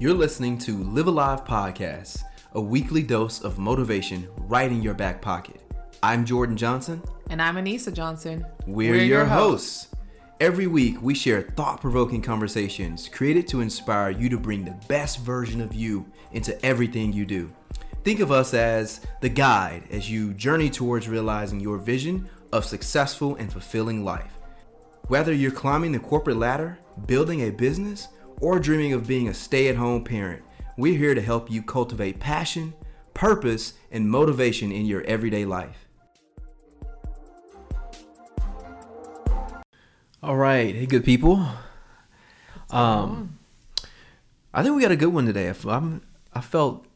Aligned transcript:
You're 0.00 0.14
listening 0.14 0.56
to 0.60 0.82
Live 0.82 1.08
Alive 1.08 1.44
Podcast, 1.44 2.24
a 2.54 2.60
weekly 2.60 3.02
dose 3.02 3.42
of 3.42 3.58
motivation 3.58 4.26
right 4.38 4.72
in 4.72 4.80
your 4.80 4.94
back 4.94 5.20
pocket. 5.20 5.60
I'm 6.02 6.24
Jordan 6.24 6.56
Johnson. 6.56 7.02
And 7.28 7.42
I'm 7.42 7.56
Anisa 7.56 7.92
Johnson. 7.92 8.46
We're, 8.66 8.92
We're 8.92 8.96
your, 8.96 9.04
your 9.04 9.24
hosts. 9.26 9.90
hosts. 9.90 9.96
Every 10.40 10.66
week, 10.66 11.02
we 11.02 11.14
share 11.14 11.42
thought 11.42 11.82
provoking 11.82 12.22
conversations 12.22 13.10
created 13.10 13.46
to 13.48 13.60
inspire 13.60 14.08
you 14.08 14.30
to 14.30 14.38
bring 14.38 14.64
the 14.64 14.74
best 14.88 15.18
version 15.18 15.60
of 15.60 15.74
you 15.74 16.10
into 16.32 16.58
everything 16.64 17.12
you 17.12 17.26
do. 17.26 17.52
Think 18.02 18.20
of 18.20 18.32
us 18.32 18.54
as 18.54 19.02
the 19.20 19.28
guide 19.28 19.82
as 19.90 20.10
you 20.10 20.32
journey 20.32 20.70
towards 20.70 21.10
realizing 21.10 21.60
your 21.60 21.76
vision 21.76 22.26
of 22.54 22.64
successful 22.64 23.36
and 23.36 23.52
fulfilling 23.52 24.02
life. 24.02 24.38
Whether 25.08 25.34
you're 25.34 25.50
climbing 25.50 25.92
the 25.92 25.98
corporate 25.98 26.38
ladder, 26.38 26.78
building 27.04 27.42
a 27.42 27.50
business, 27.50 28.08
or 28.40 28.58
dreaming 28.58 28.92
of 28.92 29.06
being 29.06 29.28
a 29.28 29.34
stay 29.34 29.68
at 29.68 29.76
home 29.76 30.02
parent, 30.02 30.42
we're 30.76 30.96
here 30.96 31.14
to 31.14 31.20
help 31.20 31.50
you 31.50 31.62
cultivate 31.62 32.18
passion, 32.18 32.74
purpose, 33.14 33.74
and 33.90 34.10
motivation 34.10 34.72
in 34.72 34.86
your 34.86 35.02
everyday 35.02 35.44
life. 35.44 35.86
All 40.22 40.36
right, 40.36 40.74
hey, 40.74 40.86
good 40.86 41.04
people. 41.04 41.46
Um, 42.70 43.38
I 44.52 44.62
think 44.62 44.76
we 44.76 44.82
got 44.82 44.90
a 44.90 44.96
good 44.96 45.12
one 45.12 45.26
today. 45.26 45.52
I'm, 45.64 46.02
I 46.34 46.40
felt, 46.40 46.86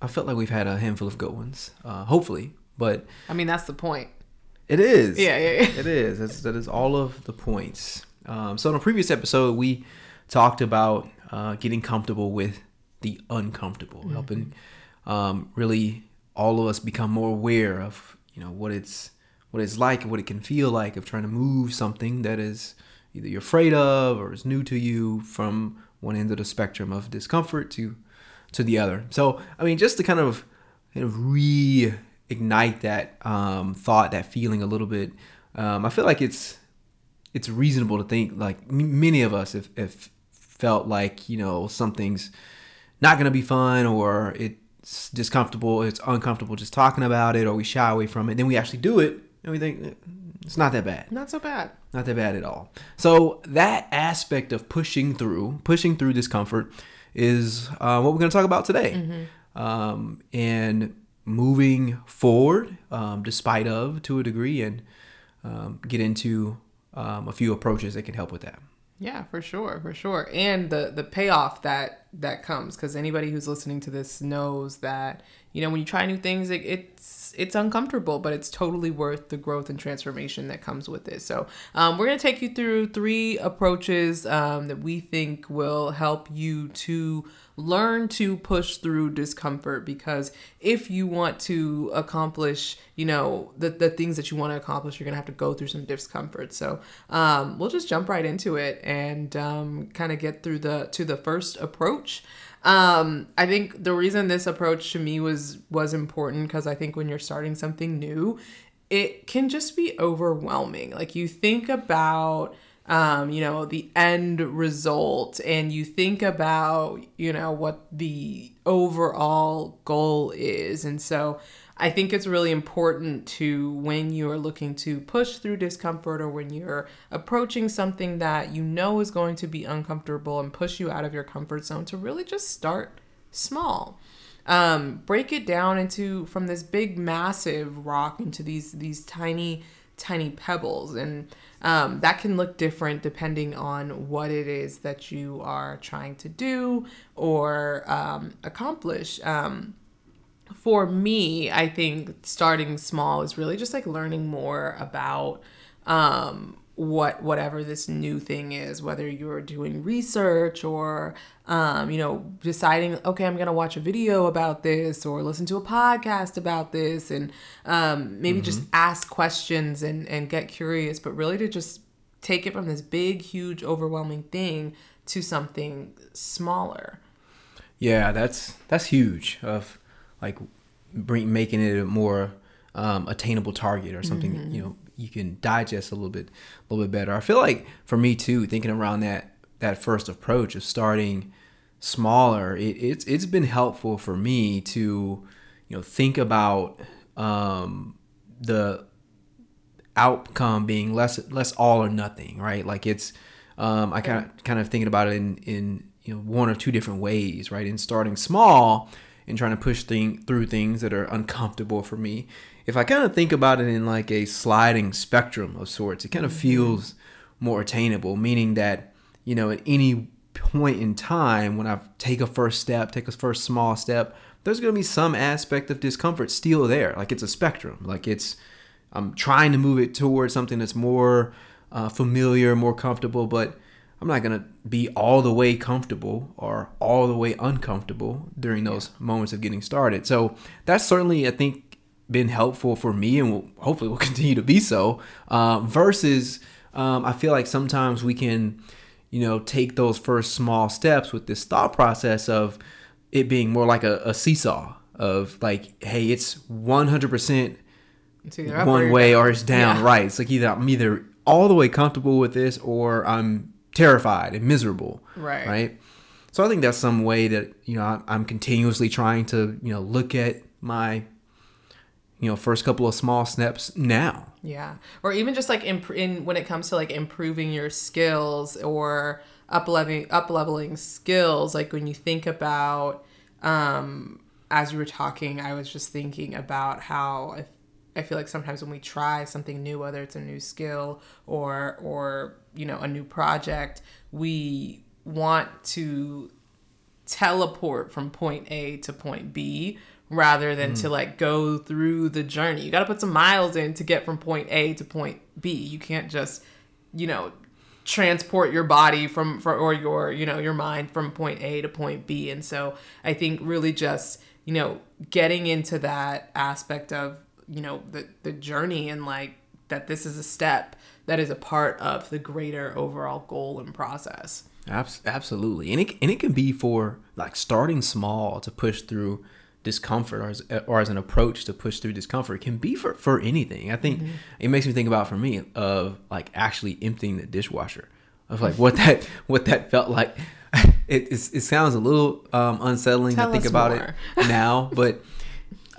I 0.00 0.06
felt 0.06 0.26
like 0.26 0.36
we've 0.36 0.50
had 0.50 0.66
a 0.66 0.78
handful 0.78 1.08
of 1.08 1.18
good 1.18 1.32
ones. 1.32 1.70
Uh, 1.84 2.04
hopefully, 2.04 2.52
but 2.76 3.06
I 3.28 3.32
mean 3.32 3.46
that's 3.46 3.64
the 3.64 3.72
point. 3.72 4.10
It 4.68 4.80
is. 4.80 5.18
Yeah, 5.18 5.38
yeah, 5.38 5.50
yeah. 5.62 5.80
It 5.80 5.86
is. 5.86 6.18
That's, 6.18 6.42
that 6.42 6.54
is 6.54 6.68
all 6.68 6.94
of 6.94 7.24
the 7.24 7.32
points. 7.32 8.04
Um, 8.26 8.58
so 8.58 8.68
in 8.68 8.76
a 8.76 8.78
previous 8.78 9.10
episode, 9.10 9.56
we 9.56 9.84
talked 10.28 10.60
about 10.60 11.08
uh, 11.30 11.54
getting 11.56 11.82
comfortable 11.82 12.32
with 12.32 12.60
the 13.00 13.20
uncomfortable, 13.30 14.00
mm-hmm. 14.00 14.12
helping 14.12 14.52
um, 15.06 15.50
really 15.54 16.04
all 16.34 16.60
of 16.60 16.68
us 16.68 16.78
become 16.78 17.10
more 17.10 17.30
aware 17.30 17.80
of 17.80 18.16
you 18.34 18.42
know 18.42 18.50
what 18.50 18.70
it's 18.72 19.10
what 19.50 19.62
it's 19.62 19.78
like, 19.78 20.02
what 20.04 20.20
it 20.20 20.26
can 20.26 20.40
feel 20.40 20.70
like 20.70 20.96
of 20.96 21.04
trying 21.04 21.22
to 21.22 21.28
move 21.28 21.72
something 21.72 22.22
that 22.22 22.38
is 22.38 22.74
either 23.14 23.26
you're 23.26 23.38
afraid 23.38 23.72
of 23.72 24.18
or 24.18 24.32
is 24.32 24.44
new 24.44 24.62
to 24.62 24.76
you 24.76 25.20
from 25.22 25.82
one 26.00 26.14
end 26.16 26.30
of 26.30 26.36
the 26.36 26.44
spectrum 26.44 26.92
of 26.92 27.10
discomfort 27.10 27.70
to 27.72 27.96
to 28.52 28.62
the 28.62 28.78
other. 28.78 29.04
So 29.10 29.40
I 29.58 29.64
mean, 29.64 29.78
just 29.78 29.96
to 29.96 30.02
kind 30.02 30.20
of 30.20 30.44
kind 30.94 31.04
of 31.04 31.12
reignite 31.14 32.80
that 32.80 33.16
um, 33.22 33.74
thought, 33.74 34.10
that 34.12 34.26
feeling 34.26 34.62
a 34.62 34.66
little 34.66 34.86
bit. 34.86 35.12
Um, 35.54 35.84
I 35.84 35.90
feel 35.90 36.04
like 36.04 36.22
it's 36.22 36.58
it's 37.34 37.48
reasonable 37.48 37.98
to 37.98 38.04
think 38.04 38.32
like 38.36 38.58
m- 38.68 39.00
many 39.00 39.22
of 39.22 39.34
us 39.34 39.54
if 39.54 39.68
if 39.76 40.10
felt 40.58 40.86
like 40.86 41.28
you 41.28 41.36
know 41.36 41.66
something's 41.66 42.30
not 43.00 43.16
going 43.16 43.26
to 43.26 43.30
be 43.30 43.42
fun 43.42 43.86
or 43.86 44.34
it's 44.38 45.10
discomfortable, 45.10 45.82
it's 45.82 46.00
uncomfortable 46.06 46.56
just 46.56 46.72
talking 46.72 47.04
about 47.04 47.36
it, 47.36 47.46
or 47.46 47.54
we 47.54 47.64
shy 47.64 47.90
away 47.90 48.06
from 48.06 48.28
it. 48.28 48.36
Then 48.36 48.46
we 48.46 48.56
actually 48.56 48.78
do 48.78 49.00
it, 49.00 49.18
and 49.42 49.52
we 49.52 49.58
think 49.58 49.84
eh, 49.84 49.90
it's 50.42 50.56
not 50.56 50.72
that 50.72 50.84
bad. 50.84 51.12
Not 51.12 51.30
so 51.30 51.38
bad. 51.38 51.70
Not 51.92 52.04
that 52.06 52.16
bad 52.16 52.36
at 52.36 52.44
all. 52.44 52.72
So 52.96 53.42
that 53.46 53.88
aspect 53.92 54.52
of 54.52 54.68
pushing 54.68 55.14
through, 55.14 55.60
pushing 55.64 55.96
through 55.96 56.14
discomfort, 56.14 56.72
is 57.14 57.68
uh, 57.80 58.00
what 58.00 58.12
we're 58.12 58.18
going 58.18 58.30
to 58.30 58.36
talk 58.36 58.44
about 58.44 58.64
today, 58.64 58.92
mm-hmm. 58.92 59.60
um, 59.60 60.20
and 60.32 60.94
moving 61.24 62.00
forward, 62.06 62.76
um, 62.90 63.22
despite 63.22 63.66
of 63.66 64.02
to 64.02 64.18
a 64.18 64.22
degree, 64.22 64.62
and 64.62 64.82
um, 65.44 65.80
get 65.86 66.00
into 66.00 66.58
um, 66.94 67.28
a 67.28 67.32
few 67.32 67.52
approaches 67.52 67.94
that 67.94 68.02
can 68.02 68.14
help 68.14 68.32
with 68.32 68.42
that. 68.42 68.58
Yeah, 69.00 69.24
for 69.24 69.40
sure, 69.40 69.78
for 69.80 69.94
sure, 69.94 70.28
and 70.32 70.70
the 70.70 70.90
the 70.94 71.04
payoff 71.04 71.62
that 71.62 72.06
that 72.14 72.42
comes 72.42 72.74
because 72.74 72.96
anybody 72.96 73.30
who's 73.30 73.46
listening 73.46 73.78
to 73.80 73.90
this 73.90 74.20
knows 74.20 74.78
that 74.78 75.22
you 75.52 75.62
know 75.62 75.70
when 75.70 75.78
you 75.78 75.86
try 75.86 76.04
new 76.04 76.16
things, 76.16 76.50
it, 76.50 76.62
it's 76.64 77.27
it's 77.38 77.54
uncomfortable, 77.54 78.18
but 78.18 78.32
it's 78.32 78.50
totally 78.50 78.90
worth 78.90 79.28
the 79.28 79.36
growth 79.36 79.70
and 79.70 79.78
transformation 79.78 80.48
that 80.48 80.60
comes 80.60 80.88
with 80.88 81.08
it. 81.08 81.22
So 81.22 81.46
um, 81.74 81.96
we're 81.96 82.06
gonna 82.06 82.18
take 82.18 82.42
you 82.42 82.52
through 82.52 82.88
three 82.88 83.38
approaches 83.38 84.26
um, 84.26 84.66
that 84.66 84.80
we 84.80 85.00
think 85.00 85.48
will 85.48 85.92
help 85.92 86.28
you 86.32 86.68
to 86.68 87.24
learn 87.56 88.08
to 88.08 88.36
push 88.36 88.76
through 88.78 89.10
discomfort. 89.10 89.86
Because 89.86 90.32
if 90.60 90.90
you 90.90 91.06
want 91.06 91.38
to 91.40 91.90
accomplish 91.94 92.76
you 92.98 93.04
know 93.04 93.52
the, 93.56 93.70
the 93.70 93.90
things 93.90 94.16
that 94.16 94.30
you 94.30 94.36
want 94.36 94.52
to 94.52 94.56
accomplish 94.56 94.98
you're 94.98 95.04
gonna 95.04 95.16
have 95.16 95.26
to 95.26 95.32
go 95.32 95.54
through 95.54 95.68
some 95.68 95.84
discomfort. 95.84 96.52
So 96.52 96.80
um, 97.08 97.58
we'll 97.58 97.70
just 97.70 97.88
jump 97.88 98.08
right 98.08 98.24
into 98.24 98.56
it 98.56 98.80
and 98.82 99.34
um, 99.36 99.88
kind 99.94 100.10
of 100.10 100.18
get 100.18 100.42
through 100.42 100.58
the 100.58 100.88
to 100.90 101.04
the 101.04 101.16
first 101.16 101.56
approach. 101.58 102.24
Um, 102.64 103.28
i 103.38 103.46
think 103.46 103.84
the 103.84 103.92
reason 103.92 104.26
this 104.26 104.46
approach 104.46 104.90
to 104.92 104.98
me 104.98 105.20
was 105.20 105.58
was 105.70 105.94
important 105.94 106.48
because 106.48 106.66
i 106.66 106.74
think 106.74 106.96
when 106.96 107.08
you're 107.08 107.20
starting 107.28 107.54
something 107.54 107.98
new 107.98 108.38
it 108.90 109.26
can 109.26 109.48
just 109.48 109.76
be 109.76 109.94
overwhelming 110.00 110.90
like 110.92 111.14
you 111.14 111.28
think 111.28 111.68
about 111.68 112.54
um, 112.88 113.28
you 113.28 113.42
know, 113.42 113.66
the 113.66 113.90
end 113.94 114.40
result 114.40 115.40
and 115.44 115.70
you 115.70 115.84
think 115.84 116.22
about, 116.22 117.04
you 117.18 117.34
know, 117.34 117.52
what 117.52 117.86
the 117.92 118.50
overall 118.64 119.78
goal 119.84 120.30
is. 120.30 120.86
And 120.86 121.00
so 121.00 121.38
I 121.76 121.90
think 121.90 122.12
it's 122.14 122.26
really 122.26 122.50
important 122.50 123.26
to, 123.26 123.72
when 123.74 124.10
you're 124.10 124.38
looking 124.38 124.74
to 124.76 125.00
push 125.00 125.36
through 125.36 125.58
discomfort 125.58 126.22
or 126.22 126.30
when 126.30 126.50
you're 126.50 126.88
approaching 127.10 127.68
something 127.68 128.18
that 128.18 128.54
you 128.54 128.62
know 128.62 129.00
is 129.00 129.10
going 129.10 129.36
to 129.36 129.46
be 129.46 129.64
uncomfortable 129.64 130.40
and 130.40 130.50
push 130.50 130.80
you 130.80 130.90
out 130.90 131.04
of 131.04 131.12
your 131.12 131.24
comfort 131.24 131.66
zone, 131.66 131.84
to 131.84 131.96
really 131.98 132.24
just 132.24 132.48
start 132.48 133.00
small. 133.30 134.00
Um, 134.48 135.02
break 135.06 135.32
it 135.32 135.46
down 135.46 135.78
into 135.78 136.26
from 136.26 136.46
this 136.46 136.62
big 136.62 136.98
massive 136.98 137.86
rock 137.86 138.18
into 138.18 138.42
these 138.42 138.72
these 138.72 139.04
tiny 139.04 139.62
tiny 139.98 140.30
pebbles 140.30 140.94
and 140.94 141.34
um, 141.60 142.00
that 142.00 142.20
can 142.20 142.36
look 142.36 142.56
different 142.56 143.02
depending 143.02 143.54
on 143.54 144.08
what 144.08 144.30
it 144.30 144.46
is 144.46 144.78
that 144.78 145.10
you 145.10 145.40
are 145.42 145.76
trying 145.78 146.14
to 146.16 146.28
do 146.28 146.86
or 147.16 147.84
um, 147.90 148.32
accomplish. 148.44 149.20
Um, 149.24 149.74
for 150.54 150.86
me, 150.86 151.50
I 151.50 151.68
think 151.68 152.14
starting 152.22 152.78
small 152.78 153.22
is 153.22 153.36
really 153.36 153.56
just 153.56 153.74
like 153.74 153.86
learning 153.86 154.28
more 154.28 154.76
about 154.78 155.42
um, 155.86 156.56
what 156.78 157.20
whatever 157.24 157.64
this 157.64 157.88
new 157.88 158.20
thing 158.20 158.52
is 158.52 158.80
whether 158.80 159.08
you're 159.08 159.40
doing 159.40 159.82
research 159.82 160.62
or 160.62 161.12
um, 161.48 161.90
you 161.90 161.98
know 161.98 162.24
deciding 162.40 162.96
okay 163.04 163.26
i'm 163.26 163.36
gonna 163.36 163.52
watch 163.52 163.76
a 163.76 163.80
video 163.80 164.26
about 164.26 164.62
this 164.62 165.04
or 165.04 165.20
listen 165.24 165.44
to 165.44 165.56
a 165.56 165.60
podcast 165.60 166.36
about 166.36 166.70
this 166.70 167.10
and 167.10 167.32
um, 167.66 168.22
maybe 168.22 168.38
mm-hmm. 168.38 168.44
just 168.44 168.62
ask 168.72 169.10
questions 169.10 169.82
and 169.82 170.06
and 170.06 170.30
get 170.30 170.46
curious 170.46 171.00
but 171.00 171.10
really 171.16 171.36
to 171.36 171.48
just 171.48 171.80
take 172.20 172.46
it 172.46 172.52
from 172.52 172.66
this 172.68 172.80
big 172.80 173.22
huge 173.22 173.64
overwhelming 173.64 174.22
thing 174.22 174.72
to 175.04 175.20
something 175.20 175.92
smaller 176.12 177.00
yeah 177.80 178.12
that's 178.12 178.52
that's 178.68 178.86
huge 178.86 179.40
of 179.42 179.80
like 180.22 180.38
bring, 180.94 181.32
making 181.32 181.60
it 181.60 181.76
a 181.76 181.84
more 181.84 182.34
um, 182.76 183.08
attainable 183.08 183.52
target 183.52 183.96
or 183.96 184.04
something 184.04 184.32
mm-hmm. 184.32 184.54
you 184.54 184.62
know 184.62 184.76
you 184.98 185.08
can 185.08 185.38
digest 185.40 185.92
a 185.92 185.94
little 185.94 186.10
bit 186.10 186.28
a 186.28 186.74
little 186.74 186.84
bit 186.84 186.90
better. 186.90 187.14
I 187.14 187.20
feel 187.20 187.38
like 187.38 187.66
for 187.86 187.96
me 187.96 188.14
too, 188.14 188.46
thinking 188.46 188.70
around 188.70 189.00
that 189.00 189.32
that 189.60 189.78
first 189.78 190.08
approach 190.08 190.54
of 190.54 190.64
starting 190.64 191.32
smaller, 191.80 192.56
it, 192.56 192.76
it's 192.76 193.04
it's 193.04 193.24
been 193.24 193.44
helpful 193.44 193.96
for 193.96 194.16
me 194.16 194.60
to 194.60 195.26
you 195.68 195.76
know 195.76 195.82
think 195.82 196.18
about 196.18 196.80
um, 197.16 197.96
the 198.40 198.84
outcome 199.96 200.66
being 200.66 200.92
less 200.92 201.18
less 201.30 201.52
all 201.52 201.82
or 201.82 201.88
nothing, 201.88 202.38
right? 202.38 202.66
Like 202.66 202.84
it's 202.84 203.12
um, 203.56 203.92
I 203.92 204.00
kind 204.00 204.24
of 204.24 204.44
kind 204.44 204.58
of 204.58 204.68
thinking 204.68 204.88
about 204.88 205.08
it 205.08 205.14
in 205.14 205.36
in 205.38 205.88
you 206.02 206.14
know 206.14 206.20
one 206.20 206.50
or 206.50 206.56
two 206.56 206.72
different 206.72 207.00
ways, 207.00 207.52
right? 207.52 207.66
In 207.66 207.78
starting 207.78 208.16
small 208.16 208.90
and 209.28 209.38
trying 209.38 209.52
to 209.52 209.56
push 209.56 209.84
thing 209.84 210.22
through 210.22 210.46
things 210.46 210.80
that 210.80 210.92
are 210.92 211.04
uncomfortable 211.04 211.82
for 211.84 211.96
me 211.96 212.26
if 212.68 212.76
I 212.76 212.84
kind 212.84 213.02
of 213.02 213.14
think 213.14 213.32
about 213.32 213.62
it 213.62 213.66
in 213.66 213.86
like 213.86 214.10
a 214.10 214.26
sliding 214.26 214.92
spectrum 214.92 215.56
of 215.56 215.70
sorts, 215.70 216.04
it 216.04 216.10
kind 216.10 216.26
of 216.26 216.32
mm-hmm. 216.32 216.40
feels 216.40 216.94
more 217.40 217.62
attainable, 217.62 218.14
meaning 218.14 218.54
that, 218.54 218.92
you 219.24 219.34
know, 219.34 219.50
at 219.50 219.62
any 219.64 220.08
point 220.34 220.78
in 220.78 220.94
time 220.94 221.56
when 221.56 221.66
I 221.66 221.80
take 221.96 222.20
a 222.20 222.26
first 222.26 222.60
step, 222.60 222.92
take 222.92 223.08
a 223.08 223.12
first 223.12 223.42
small 223.42 223.74
step, 223.74 224.14
there's 224.44 224.60
going 224.60 224.74
to 224.74 224.78
be 224.78 224.82
some 224.82 225.14
aspect 225.14 225.70
of 225.70 225.80
discomfort 225.80 226.30
still 226.30 226.68
there. 226.68 226.92
Like 226.94 227.10
it's 227.10 227.22
a 227.22 227.28
spectrum. 227.28 227.78
Like 227.80 228.06
it's, 228.06 228.36
I'm 228.92 229.14
trying 229.14 229.52
to 229.52 229.58
move 229.58 229.78
it 229.78 229.94
towards 229.94 230.34
something 230.34 230.58
that's 230.58 230.74
more 230.74 231.32
uh, 231.72 231.88
familiar, 231.88 232.54
more 232.54 232.74
comfortable, 232.74 233.26
but 233.26 233.58
I'm 234.02 234.08
not 234.08 234.22
going 234.22 234.38
to 234.38 234.44
be 234.68 234.90
all 234.90 235.22
the 235.22 235.32
way 235.32 235.56
comfortable 235.56 236.34
or 236.36 236.68
all 236.80 237.06
the 237.06 237.16
way 237.16 237.34
uncomfortable 237.38 238.28
during 238.38 238.64
those 238.64 238.90
moments 238.98 239.32
of 239.32 239.40
getting 239.40 239.62
started. 239.62 240.06
So 240.06 240.36
that's 240.66 240.84
certainly, 240.84 241.26
I 241.26 241.30
think, 241.30 241.67
been 242.10 242.28
helpful 242.28 242.74
for 242.76 242.92
me 242.92 243.18
and 243.18 243.30
will, 243.32 243.50
hopefully 243.58 243.88
will 243.90 243.96
continue 244.10 244.34
to 244.34 244.42
be 244.42 244.60
so. 244.60 245.00
Uh, 245.28 245.60
versus, 245.60 246.40
um, 246.74 247.04
I 247.04 247.12
feel 247.12 247.32
like 247.32 247.46
sometimes 247.46 248.02
we 248.04 248.14
can, 248.14 248.62
you 249.10 249.20
know, 249.20 249.38
take 249.40 249.76
those 249.76 249.98
first 249.98 250.34
small 250.34 250.68
steps 250.68 251.12
with 251.12 251.26
this 251.26 251.44
thought 251.44 251.72
process 251.72 252.28
of 252.28 252.58
it 253.12 253.28
being 253.28 253.50
more 253.50 253.66
like 253.66 253.84
a, 253.84 254.00
a 254.04 254.14
seesaw 254.14 254.74
of 254.94 255.36
like, 255.42 255.82
hey, 255.82 256.10
it's 256.10 256.36
100% 256.50 257.56
It's 258.24 258.38
either 258.38 258.60
or 258.60 258.64
one 258.66 258.90
way 258.90 259.12
down. 259.12 259.20
or 259.20 259.30
it's 259.30 259.42
down 259.42 259.76
Yeah. 259.76 259.82
right. 259.84 260.06
It's 260.06 260.18
like 260.18 260.30
either 260.30 260.48
I'm 260.48 260.68
either 260.68 261.04
all 261.24 261.48
the 261.48 261.54
way 261.54 261.68
comfortable 261.68 262.18
with 262.18 262.34
this 262.34 262.58
or 262.58 263.06
I'm 263.06 263.52
terrified 263.74 264.34
and 264.34 264.44
miserable. 264.46 265.02
Right. 265.16 265.46
Right. 265.46 265.80
So 266.32 266.44
I 266.44 266.48
think 266.48 266.62
that's 266.62 266.78
some 266.78 267.04
way 267.04 267.28
that 267.28 267.52
you 267.64 267.76
know 267.76 268.02
I'm 268.06 268.24
continuously 268.24 268.88
trying 268.88 269.24
to 269.26 269.58
you 269.62 269.72
know 269.72 269.80
look 269.80 270.14
at 270.14 270.42
my 270.60 271.04
you 272.20 272.28
know 272.28 272.36
first 272.36 272.64
couple 272.64 272.86
of 272.86 272.94
small 272.94 273.24
steps 273.24 273.76
now. 273.76 274.32
Yeah, 274.42 274.76
or 275.02 275.12
even 275.12 275.34
just 275.34 275.48
like 275.48 275.64
in 275.64 276.24
when 276.24 276.36
it 276.36 276.46
comes 276.46 276.68
to 276.70 276.76
like 276.76 276.90
improving 276.90 277.52
your 277.52 277.70
skills 277.70 278.56
or 278.56 279.22
up 279.48 279.68
leveling 279.68 280.06
up 280.10 280.30
leveling 280.30 280.76
skills. 280.76 281.54
Like 281.54 281.72
when 281.72 281.86
you 281.86 281.94
think 281.94 282.26
about, 282.26 283.04
um, 283.42 284.20
as 284.50 284.72
you 284.72 284.78
were 284.78 284.84
talking, 284.84 285.40
I 285.40 285.54
was 285.54 285.72
just 285.72 285.90
thinking 285.90 286.34
about 286.34 286.80
how 286.80 287.34
I, 287.36 287.46
I 287.96 288.02
feel 288.02 288.18
like 288.18 288.28
sometimes 288.28 288.62
when 288.62 288.70
we 288.70 288.80
try 288.80 289.24
something 289.24 289.62
new, 289.62 289.78
whether 289.78 290.02
it's 290.02 290.16
a 290.16 290.20
new 290.20 290.40
skill 290.40 291.00
or 291.26 291.78
or 291.80 292.34
you 292.54 292.66
know 292.66 292.78
a 292.78 292.88
new 292.88 293.04
project, 293.04 293.82
we 294.10 294.84
want 295.04 295.48
to 295.64 296.30
teleport 297.06 297.90
from 297.90 298.10
point 298.10 298.46
A 298.50 298.76
to 298.78 298.92
point 298.92 299.32
B 299.32 299.78
rather 300.10 300.54
than 300.54 300.74
to 300.74 300.86
hmm. 300.86 300.92
like 300.92 301.18
go 301.18 301.58
through 301.58 302.10
the 302.10 302.22
journey. 302.22 302.62
You 302.62 302.70
got 302.70 302.80
to 302.80 302.86
put 302.86 303.00
some 303.00 303.12
miles 303.12 303.56
in 303.56 303.74
to 303.74 303.84
get 303.84 304.04
from 304.04 304.18
point 304.18 304.48
A 304.50 304.74
to 304.74 304.84
point 304.84 305.20
B. 305.40 305.52
You 305.52 305.78
can't 305.78 306.10
just, 306.10 306.42
you 306.94 307.06
know, 307.06 307.32
transport 307.84 308.52
your 308.52 308.64
body 308.64 309.06
from 309.06 309.40
for 309.40 309.56
or 309.56 309.72
your, 309.72 310.12
you 310.12 310.26
know, 310.26 310.38
your 310.38 310.54
mind 310.54 310.90
from 310.90 311.10
point 311.10 311.42
A 311.42 311.62
to 311.62 311.68
point 311.68 312.06
B. 312.06 312.30
And 312.30 312.44
so 312.44 312.74
I 313.04 313.14
think 313.14 313.40
really 313.42 313.72
just, 313.72 314.22
you 314.44 314.54
know, 314.54 314.80
getting 315.10 315.46
into 315.46 315.78
that 315.80 316.30
aspect 316.34 316.92
of, 316.92 317.18
you 317.48 317.60
know, 317.60 317.82
the 317.90 318.06
the 318.22 318.32
journey 318.32 318.88
and 318.88 319.04
like 319.04 319.34
that 319.68 319.86
this 319.86 320.06
is 320.06 320.16
a 320.16 320.22
step 320.22 320.76
that 321.06 321.18
is 321.18 321.30
a 321.30 321.34
part 321.34 321.78
of 321.80 322.08
the 322.10 322.18
greater 322.18 322.76
overall 322.76 323.24
goal 323.28 323.60
and 323.60 323.74
process. 323.74 324.44
Abs- 324.68 325.00
absolutely, 325.06 325.72
and 325.72 325.80
it 325.80 325.96
and 326.02 326.10
it 326.10 326.20
can 326.20 326.32
be 326.32 326.52
for 326.52 326.98
like 327.16 327.36
starting 327.36 327.80
small 327.80 328.40
to 328.40 328.50
push 328.50 328.82
through 328.82 329.24
discomfort, 329.68 330.20
or 330.22 330.30
as, 330.30 330.42
or 330.66 330.80
as 330.80 330.88
an 330.88 330.96
approach 330.96 331.44
to 331.44 331.52
push 331.52 331.80
through 331.80 331.92
discomfort. 331.92 332.40
Can 332.40 332.56
be 332.56 332.74
for 332.74 332.94
for 332.94 333.20
anything. 333.20 333.70
I 333.70 333.76
think 333.76 334.02
it 334.38 334.48
makes 334.48 334.66
me 334.66 334.72
think 334.72 334.88
about 334.88 335.08
for 335.08 335.16
me 335.16 335.42
of 335.54 335.98
like 336.10 336.30
actually 336.34 336.78
emptying 336.80 337.18
the 337.18 337.26
dishwasher, 337.26 337.88
of 338.28 338.40
like 338.40 338.54
what 338.54 338.76
that 338.76 339.04
what 339.26 339.44
that 339.44 339.70
felt 339.70 339.90
like. 339.90 340.16
It 340.88 341.12
it's, 341.12 341.28
it 341.34 341.42
sounds 341.42 341.74
a 341.74 341.78
little 341.78 342.24
um, 342.32 342.60
unsettling 342.62 343.14
Tell 343.14 343.26
to 343.26 343.32
think 343.32 343.44
about 343.44 343.72
more. 343.72 343.94
it 344.16 344.26
now, 344.28 344.70
but. 344.72 345.04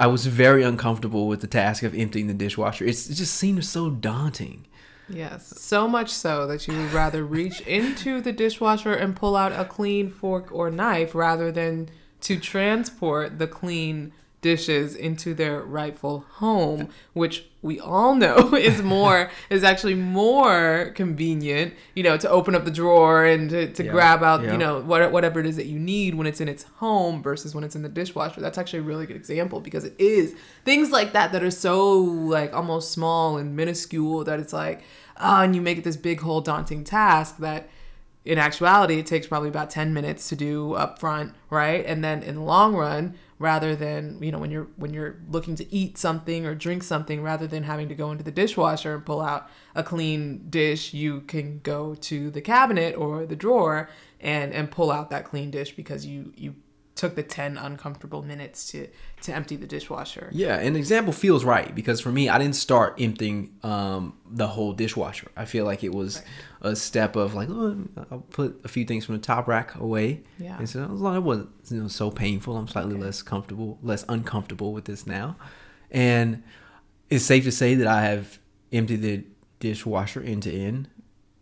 I 0.01 0.07
was 0.07 0.25
very 0.27 0.63
uncomfortable 0.63 1.27
with 1.27 1.41
the 1.41 1.47
task 1.47 1.83
of 1.83 1.93
emptying 1.93 2.27
the 2.27 2.33
dishwasher. 2.33 2.85
It's, 2.85 3.09
it 3.09 3.15
just 3.15 3.35
seemed 3.35 3.65
so 3.65 3.89
daunting. 3.89 4.65
Yes, 5.09 5.59
so 5.59 5.89
much 5.89 6.09
so 6.09 6.47
that 6.47 6.67
you 6.67 6.77
would 6.77 6.93
rather 6.93 7.25
reach 7.25 7.59
into 7.61 8.21
the 8.21 8.31
dishwasher 8.31 8.93
and 8.93 9.15
pull 9.15 9.35
out 9.35 9.51
a 9.51 9.65
clean 9.65 10.09
fork 10.09 10.53
or 10.53 10.69
knife 10.69 11.15
rather 11.15 11.51
than 11.51 11.89
to 12.21 12.39
transport 12.39 13.39
the 13.39 13.47
clean 13.47 14.11
dishes 14.41 14.95
into 14.95 15.33
their 15.33 15.59
rightful 15.61 16.25
home, 16.35 16.89
which 17.11 17.45
we 17.61 17.77
all 17.77 18.15
know 18.15 18.55
is 18.55 18.81
more 18.81 19.29
is 19.49 19.65
actually 19.65 19.95
more 19.95 20.91
convenient, 20.95 21.73
you 21.93 22.03
know, 22.03 22.15
to 22.15 22.29
open 22.29 22.55
up 22.55 22.63
the 22.63 22.71
drawer 22.71 23.25
and 23.25 23.49
to, 23.49 23.71
to 23.73 23.83
Yeah, 23.83 23.91
grab 23.91 24.23
out, 24.23 24.41
yeah. 24.41 24.53
you 24.53 24.57
know, 24.57 24.79
what, 24.79 25.11
whatever 25.11 25.41
it 25.41 25.45
is 25.45 25.57
that 25.57 25.65
you 25.65 25.77
need 25.77 26.15
when 26.15 26.25
it's 26.25 26.39
in 26.39 26.47
its 26.47 26.63
home 26.77 27.21
versus 27.21 27.53
when 27.53 27.65
it's 27.65 27.75
in 27.75 27.81
the 27.81 27.89
dishwasher. 27.89 28.39
That's 28.39 28.57
actually 28.57 28.79
a 28.79 28.83
really 28.83 29.05
good 29.05 29.17
example 29.17 29.59
because 29.59 29.83
it 29.83 29.95
is 29.99 30.35
things 30.63 30.89
like 30.91 31.11
that 31.13 31.33
that 31.33 31.43
are 31.43 31.51
so 31.51 31.97
like 31.99 32.53
almost 32.53 32.91
small 32.91 33.37
and 33.37 33.57
minuscule 33.57 34.23
that 34.23 34.39
it's 34.39 34.53
like, 34.53 34.83
oh, 35.19 35.41
and 35.41 35.53
you 35.53 35.61
make 35.61 35.77
it 35.77 35.83
this 35.83 35.97
big 35.97 36.21
whole 36.21 36.39
daunting 36.39 36.85
task 36.85 37.39
that 37.39 37.69
in 38.29 38.37
actuality 38.37 38.99
it 38.99 39.05
takes 39.07 39.25
probably 39.27 39.49
about 39.49 39.69
10 39.69 39.93
minutes 39.93 40.29
to 40.29 40.35
do 40.35 40.73
up 40.73 40.99
front 40.99 41.33
right? 41.49 41.85
And 41.85 42.03
then 42.03 42.21
in 42.23 42.35
the 42.35 42.41
long 42.41 42.75
run 42.75 43.15
rather 43.39 43.75
than 43.75 44.21
you 44.21 44.31
know 44.31 44.37
when 44.37 44.51
you're 44.51 44.67
when 44.75 44.93
you're 44.93 45.15
looking 45.29 45.55
to 45.55 45.73
eat 45.73 45.97
something 45.97 46.45
or 46.45 46.53
drink 46.53 46.83
something 46.83 47.23
rather 47.23 47.47
than 47.47 47.63
having 47.63 47.89
to 47.89 47.95
go 47.95 48.11
into 48.11 48.23
the 48.23 48.31
dishwasher 48.31 48.95
and 48.95 49.05
pull 49.05 49.21
out 49.21 49.49
a 49.73 49.81
clean 49.81 50.45
dish 50.49 50.93
you 50.93 51.21
can 51.21 51.59
go 51.59 51.95
to 51.95 52.29
the 52.29 52.41
cabinet 52.41 52.95
or 52.95 53.25
the 53.25 53.35
drawer 53.35 53.89
and 54.19 54.53
and 54.53 54.69
pull 54.69 54.91
out 54.91 55.09
that 55.09 55.25
clean 55.25 55.49
dish 55.49 55.75
because 55.75 56.05
you 56.05 56.31
you 56.35 56.53
took 56.99 57.15
the 57.15 57.23
10 57.23 57.57
uncomfortable 57.57 58.21
minutes 58.23 58.69
to 58.69 58.85
to 59.21 59.33
empty 59.33 59.55
the 59.55 59.65
dishwasher 59.65 60.29
Yeah, 60.33 60.57
an 60.57 60.75
example 60.75 61.13
feels 61.13 61.45
right 61.45 61.73
because 61.73 62.01
for 62.01 62.11
me, 62.11 62.27
I 62.27 62.37
didn't 62.37 62.57
start 62.57 62.99
emptying 62.99 63.55
um, 63.63 64.17
the 64.29 64.47
whole 64.47 64.73
dishwasher. 64.73 65.31
I 65.37 65.45
feel 65.45 65.63
like 65.63 65.81
it 65.81 65.93
was 65.93 66.21
a 66.61 66.75
step 66.75 67.15
of 67.15 67.35
like, 67.35 67.47
oh, 67.49 67.87
I'll 68.11 68.25
put 68.31 68.59
a 68.65 68.67
few 68.67 68.83
things 68.83 69.05
from 69.05 69.15
the 69.15 69.21
top 69.21 69.47
rack 69.47 69.75
away. 69.75 70.23
Yeah. 70.37 70.57
And 70.57 70.69
so 70.69 70.83
as 70.83 70.99
long 70.99 71.13
as 71.13 71.19
it 71.19 71.23
wasn't 71.23 71.49
you 71.69 71.81
know, 71.83 71.87
so 71.87 72.11
painful, 72.11 72.57
I'm 72.57 72.67
slightly 72.67 72.97
less 72.97 73.21
comfortable, 73.21 73.79
less 73.81 74.03
uncomfortable 74.09 74.73
with 74.73 74.83
this 74.83 75.07
now. 75.07 75.37
And 75.89 76.43
it's 77.09 77.23
safe 77.23 77.45
to 77.45 77.51
say 77.51 77.75
that 77.75 77.87
I 77.87 78.01
have 78.01 78.39
emptied 78.73 79.01
the 79.01 79.23
dishwasher 79.61 80.21
end 80.21 80.43
to 80.43 80.51
end 80.51 80.89